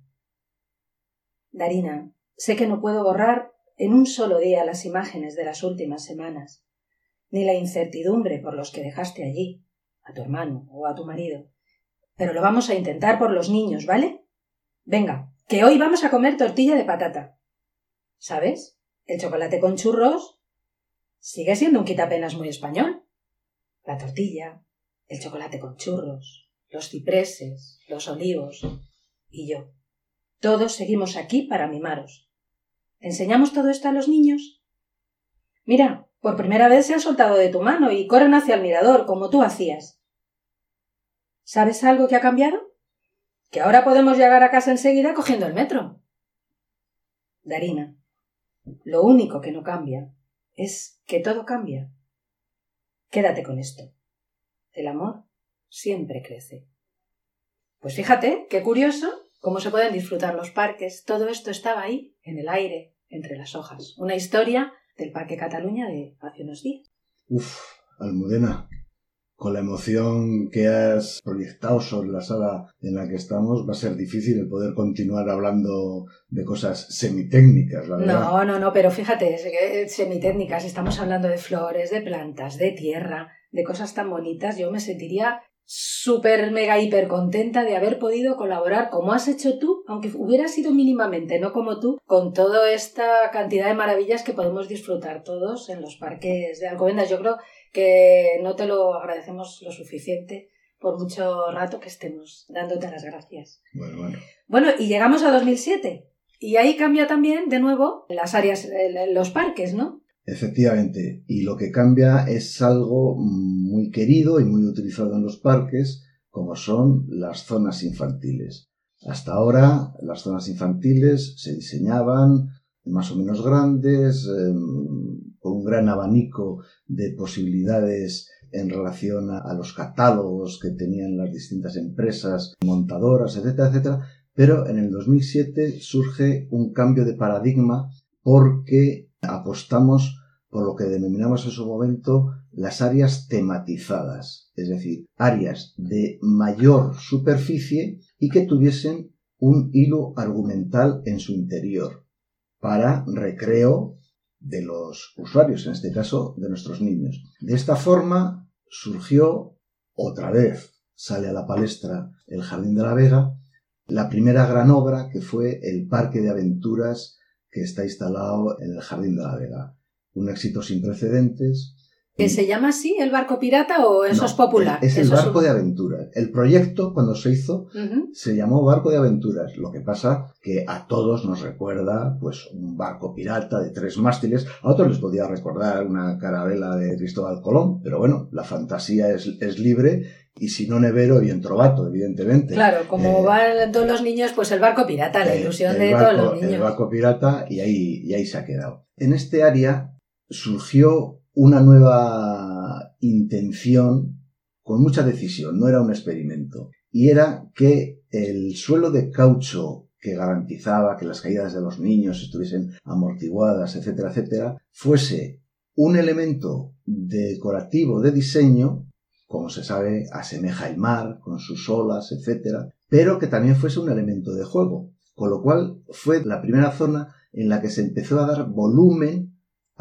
Darina, 1.51 2.11
sé 2.35 2.55
que 2.55 2.65
no 2.65 2.81
puedo 2.81 3.03
borrar 3.03 3.51
en 3.81 3.93
un 3.93 4.05
solo 4.05 4.37
día 4.37 4.63
las 4.63 4.85
imágenes 4.85 5.35
de 5.35 5.43
las 5.43 5.63
últimas 5.63 6.05
semanas, 6.05 6.63
ni 7.31 7.45
la 7.45 7.55
incertidumbre 7.55 8.37
por 8.37 8.53
los 8.53 8.71
que 8.71 8.83
dejaste 8.83 9.23
allí, 9.23 9.65
a 10.03 10.13
tu 10.13 10.21
hermano 10.21 10.67
o 10.69 10.85
a 10.85 10.93
tu 10.93 11.03
marido. 11.03 11.49
Pero 12.15 12.31
lo 12.31 12.43
vamos 12.43 12.69
a 12.69 12.75
intentar 12.75 13.17
por 13.17 13.31
los 13.31 13.49
niños, 13.49 13.87
¿vale? 13.87 14.23
Venga, 14.83 15.33
que 15.47 15.63
hoy 15.63 15.79
vamos 15.79 16.03
a 16.03 16.11
comer 16.11 16.37
tortilla 16.37 16.75
de 16.75 16.85
patata. 16.85 17.39
¿Sabes? 18.19 18.77
El 19.07 19.19
chocolate 19.19 19.59
con 19.59 19.77
churros 19.77 20.39
sigue 21.17 21.55
siendo 21.55 21.79
un 21.79 21.85
quitapenas 21.85 22.35
muy 22.35 22.49
español. 22.49 23.03
La 23.83 23.97
tortilla, 23.97 24.63
el 25.07 25.19
chocolate 25.19 25.59
con 25.59 25.75
churros, 25.77 26.51
los 26.69 26.87
cipreses, 26.87 27.79
los 27.87 28.07
olivos 28.07 28.61
y 29.31 29.49
yo. 29.49 29.71
Todos 30.39 30.73
seguimos 30.73 31.17
aquí 31.17 31.47
para 31.47 31.67
mimaros. 31.67 32.30
¿Enseñamos 33.01 33.51
todo 33.51 33.69
esto 33.69 33.89
a 33.89 33.91
los 33.91 34.07
niños? 34.07 34.63
Mira, 35.65 36.07
por 36.21 36.37
primera 36.37 36.67
vez 36.67 36.85
se 36.85 36.93
han 36.93 37.01
soltado 37.01 37.35
de 37.35 37.49
tu 37.49 37.61
mano 37.61 37.91
y 37.91 38.07
corren 38.07 38.35
hacia 38.35 38.55
el 38.55 38.61
mirador, 38.61 39.07
como 39.07 39.29
tú 39.29 39.41
hacías. 39.41 39.99
¿Sabes 41.43 41.83
algo 41.83 42.07
que 42.07 42.15
ha 42.15 42.21
cambiado? 42.21 42.71
Que 43.49 43.61
ahora 43.61 43.83
podemos 43.83 44.17
llegar 44.17 44.43
a 44.43 44.51
casa 44.51 44.71
enseguida 44.71 45.15
cogiendo 45.15 45.47
el 45.47 45.55
metro. 45.55 45.99
Darina, 47.41 47.97
lo 48.83 49.01
único 49.01 49.41
que 49.41 49.51
no 49.51 49.63
cambia 49.63 50.13
es 50.53 51.01
que 51.05 51.19
todo 51.19 51.43
cambia. 51.43 51.89
Quédate 53.09 53.41
con 53.41 53.57
esto. 53.57 53.91
El 54.73 54.87
amor 54.87 55.23
siempre 55.69 56.21
crece. 56.21 56.67
Pues 57.79 57.95
fíjate, 57.95 58.45
qué 58.47 58.61
curioso 58.61 59.31
cómo 59.39 59.59
se 59.59 59.71
pueden 59.71 59.91
disfrutar 59.91 60.35
los 60.35 60.51
parques. 60.51 61.03
Todo 61.03 61.27
esto 61.27 61.49
estaba 61.49 61.81
ahí, 61.81 62.15
en 62.21 62.37
el 62.37 62.47
aire, 62.47 62.90
entre 63.11 63.37
las 63.37 63.55
hojas. 63.55 63.95
Una 63.97 64.15
historia 64.15 64.73
del 64.97 65.11
Parque 65.11 65.37
Cataluña 65.37 65.87
de 65.87 66.15
hace 66.21 66.43
unos 66.43 66.63
días. 66.63 66.87
Uf, 67.27 67.59
Almudena, 67.99 68.67
con 69.35 69.53
la 69.53 69.59
emoción 69.59 70.49
que 70.49 70.67
has 70.67 71.19
proyectado 71.23 71.81
sobre 71.81 72.09
la 72.09 72.21
sala 72.21 72.71
en 72.81 72.95
la 72.95 73.07
que 73.07 73.15
estamos, 73.15 73.67
va 73.67 73.71
a 73.71 73.75
ser 73.75 73.95
difícil 73.95 74.37
el 74.37 74.47
poder 74.47 74.73
continuar 74.73 75.29
hablando 75.29 76.05
de 76.29 76.45
cosas 76.45 76.95
semitécnicas, 76.95 77.87
la 77.87 77.97
verdad. 77.97 78.13
No, 78.13 78.45
no, 78.45 78.59
no, 78.59 78.73
pero 78.73 78.91
fíjate, 78.91 79.87
semitécnicas, 79.87 80.65
estamos 80.65 80.99
hablando 80.99 81.27
de 81.27 81.37
flores, 81.37 81.89
de 81.89 82.01
plantas, 82.01 82.57
de 82.57 82.71
tierra, 82.71 83.31
de 83.51 83.63
cosas 83.63 83.93
tan 83.93 84.09
bonitas, 84.09 84.57
yo 84.57 84.71
me 84.71 84.79
sentiría 84.79 85.41
súper 85.65 86.51
mega 86.51 86.79
hiper 86.79 87.07
contenta 87.07 87.63
de 87.63 87.75
haber 87.75 87.99
podido 87.99 88.35
colaborar 88.35 88.89
como 88.89 89.13
has 89.13 89.27
hecho 89.27 89.57
tú, 89.57 89.83
aunque 89.87 90.11
hubiera 90.13 90.47
sido 90.47 90.71
mínimamente, 90.71 91.39
no 91.39 91.53
como 91.53 91.79
tú, 91.79 91.99
con 92.05 92.33
toda 92.33 92.71
esta 92.71 93.31
cantidad 93.31 93.67
de 93.67 93.73
maravillas 93.73 94.23
que 94.23 94.33
podemos 94.33 94.67
disfrutar 94.67 95.23
todos 95.23 95.69
en 95.69 95.81
los 95.81 95.95
parques 95.95 96.59
de 96.59 96.67
Alcobendas. 96.67 97.09
Yo 97.09 97.19
creo 97.19 97.37
que 97.71 98.39
no 98.43 98.55
te 98.55 98.65
lo 98.65 98.93
agradecemos 98.95 99.61
lo 99.63 99.71
suficiente 99.71 100.49
por 100.79 100.99
mucho 100.99 101.51
rato 101.51 101.79
que 101.79 101.87
estemos 101.89 102.45
dándote 102.49 102.89
las 102.89 103.03
gracias. 103.03 103.61
Bueno, 103.73 103.97
bueno. 103.97 104.17
Bueno, 104.47 104.67
y 104.77 104.87
llegamos 104.87 105.23
a 105.23 105.31
2007. 105.31 106.07
Y 106.39 106.55
ahí 106.55 106.75
cambia 106.75 107.05
también, 107.05 107.49
de 107.49 107.59
nuevo, 107.59 108.05
las 108.09 108.33
áreas, 108.33 108.67
los 109.13 109.29
parques, 109.29 109.75
¿no? 109.75 110.01
Efectivamente, 110.25 111.23
y 111.27 111.43
lo 111.43 111.55
que 111.55 111.71
cambia 111.71 112.25
es 112.27 112.61
algo 112.61 113.15
muy 113.71 113.89
querido 113.89 114.39
y 114.39 114.45
muy 114.45 114.65
utilizado 114.65 115.15
en 115.15 115.23
los 115.23 115.37
parques, 115.37 116.03
como 116.29 116.55
son 116.55 117.05
las 117.09 117.45
zonas 117.45 117.83
infantiles. 117.83 118.69
Hasta 119.03 119.33
ahora, 119.33 119.93
las 120.01 120.21
zonas 120.21 120.47
infantiles 120.47 121.35
se 121.37 121.55
diseñaban 121.55 122.49
más 122.85 123.11
o 123.11 123.15
menos 123.15 123.43
grandes, 123.43 124.27
em, 124.27 125.35
con 125.39 125.53
un 125.53 125.63
gran 125.63 125.89
abanico 125.89 126.63
de 126.87 127.13
posibilidades 127.17 128.29
en 128.51 128.69
relación 128.69 129.31
a, 129.31 129.53
los 129.53 129.73
catálogos 129.73 130.59
que 130.61 130.71
tenían 130.71 131.17
las 131.17 131.31
distintas 131.31 131.77
empresas 131.77 132.53
montadoras, 132.65 133.37
etcétera, 133.37 133.69
etcétera, 133.69 134.07
pero 134.33 134.67
en 134.67 134.77
el 134.77 134.91
2007 134.91 135.79
surge 135.79 136.47
un 136.51 136.73
cambio 136.73 137.05
de 137.05 137.13
paradigma 137.13 137.89
porque 138.21 139.09
apostamos 139.21 140.17
por 140.49 140.65
lo 140.65 140.75
que 140.75 140.83
denominamos 140.83 141.45
en 141.45 141.51
su 141.51 141.65
momento 141.65 142.31
las 142.51 142.81
áreas 142.81 143.27
tematizadas, 143.27 144.51
es 144.55 144.69
decir, 144.69 145.05
áreas 145.15 145.73
de 145.77 146.19
mayor 146.21 146.95
superficie 146.95 147.99
y 148.19 148.29
que 148.29 148.45
tuviesen 148.45 149.15
un 149.37 149.69
hilo 149.73 150.13
argumental 150.17 151.01
en 151.05 151.19
su 151.19 151.33
interior 151.33 152.05
para 152.59 153.03
recreo 153.07 153.97
de 154.39 154.61
los 154.61 155.13
usuarios, 155.17 155.65
en 155.65 155.73
este 155.73 155.91
caso 155.91 156.35
de 156.37 156.49
nuestros 156.49 156.81
niños. 156.81 157.23
De 157.39 157.53
esta 157.53 157.75
forma 157.75 158.49
surgió 158.69 159.57
otra 159.93 160.31
vez, 160.31 160.73
sale 160.93 161.27
a 161.27 161.33
la 161.33 161.47
palestra 161.47 162.11
el 162.27 162.41
Jardín 162.41 162.75
de 162.75 162.83
la 162.83 162.93
Vega, 162.93 163.37
la 163.87 164.09
primera 164.09 164.45
gran 164.45 164.71
obra 164.71 165.09
que 165.11 165.21
fue 165.21 165.59
el 165.63 165.87
Parque 165.87 166.21
de 166.21 166.29
Aventuras 166.29 167.17
que 167.49 167.61
está 167.61 167.83
instalado 167.83 168.59
en 168.61 168.71
el 168.71 168.81
Jardín 168.81 169.15
de 169.15 169.23
la 169.23 169.35
Vega. 169.35 169.77
Un 170.13 170.29
éxito 170.29 170.61
sin 170.61 170.81
precedentes, 170.81 171.75
¿Que 172.15 172.27
se 172.27 172.45
llama 172.45 172.69
así 172.69 172.97
el 172.99 173.09
barco 173.09 173.39
pirata 173.39 173.85
o 173.87 174.03
eso 174.03 174.25
es 174.25 174.33
popular? 174.33 174.79
Es 174.81 174.97
el 174.97 175.09
barco 175.09 175.41
de 175.41 175.49
aventuras. 175.49 176.09
El 176.13 176.29
proyecto, 176.29 176.93
cuando 176.93 177.15
se 177.15 177.31
hizo, 177.31 177.67
se 178.11 178.35
llamó 178.35 178.63
barco 178.63 178.91
de 178.91 178.97
aventuras. 178.97 179.55
Lo 179.57 179.71
que 179.71 179.79
pasa 179.79 180.33
que 180.41 180.65
a 180.67 180.87
todos 180.87 181.25
nos 181.25 181.41
recuerda 181.41 182.17
pues 182.19 182.47
un 182.53 182.75
barco 182.75 183.15
pirata 183.15 183.59
de 183.59 183.71
tres 183.71 183.97
mástiles. 183.97 184.45
A 184.61 184.71
otros 184.71 184.89
les 184.89 184.99
podía 184.99 185.25
recordar 185.25 185.87
una 185.87 186.17
carabela 186.17 186.75
de 186.75 186.97
Cristóbal 186.97 187.41
Colón, 187.41 187.81
pero 187.81 187.97
bueno, 187.97 188.27
la 188.31 188.43
fantasía 188.43 189.09
es, 189.09 189.27
es 189.39 189.57
libre 189.57 190.03
y 190.37 190.49
si 190.49 190.67
no 190.67 190.79
nevero 190.79 191.21
y 191.21 191.29
entrovato, 191.29 191.87
evidentemente. 191.87 192.53
Claro, 192.53 192.87
como 192.87 193.19
eh, 193.19 193.23
van 193.23 193.71
todos 193.71 193.87
los 193.87 194.01
niños, 194.01 194.31
pues 194.35 194.51
el 194.51 194.59
barco 194.59 194.85
pirata, 194.85 195.25
la 195.25 195.35
ilusión 195.35 195.77
de 195.77 195.91
todos 195.91 196.13
los 196.13 196.33
niños. 196.35 196.53
El 196.53 196.61
barco 196.61 196.89
pirata 196.89 197.45
y 197.49 197.59
ahí, 197.59 198.01
y 198.03 198.13
ahí 198.13 198.25
se 198.25 198.37
ha 198.37 198.45
quedado. 198.45 198.85
En 198.97 199.13
este 199.13 199.43
área 199.43 199.95
surgió 200.29 201.20
una 201.33 201.61
nueva 201.61 202.95
intención 202.99 204.17
con 204.61 204.81
mucha 204.81 205.03
decisión, 205.03 205.59
no 205.59 205.67
era 205.67 205.81
un 205.81 205.89
experimento, 205.89 206.69
y 206.91 207.09
era 207.09 207.49
que 207.55 208.01
el 208.09 208.55
suelo 208.55 208.91
de 208.91 209.09
caucho 209.09 209.87
que 209.99 210.15
garantizaba 210.15 210.97
que 210.97 211.05
las 211.05 211.21
caídas 211.21 211.53
de 211.53 211.61
los 211.61 211.79
niños 211.79 212.21
estuviesen 212.21 212.71
amortiguadas, 212.83 213.75
etcétera, 213.75 214.09
etcétera, 214.09 214.57
fuese 214.71 215.41
un 215.75 215.95
elemento 215.95 216.73
decorativo 216.85 218.01
de 218.01 218.11
diseño, 218.11 218.87
como 219.27 219.49
se 219.49 219.63
sabe, 219.63 220.05
asemeja 220.11 220.69
el 220.69 220.77
mar 220.77 221.19
con 221.21 221.39
sus 221.39 221.69
olas, 221.69 222.11
etcétera, 222.11 222.73
pero 222.89 223.19
que 223.19 223.27
también 223.27 223.55
fuese 223.55 223.79
un 223.79 223.89
elemento 223.89 224.33
de 224.33 224.43
juego, 224.43 224.91
con 225.15 225.29
lo 225.29 225.41
cual 225.41 225.81
fue 225.91 226.25
la 226.25 226.41
primera 226.41 226.71
zona 226.71 227.15
en 227.31 227.47
la 227.47 227.61
que 227.61 227.69
se 227.69 227.81
empezó 227.81 228.19
a 228.19 228.27
dar 228.27 228.49
volumen 228.49 229.30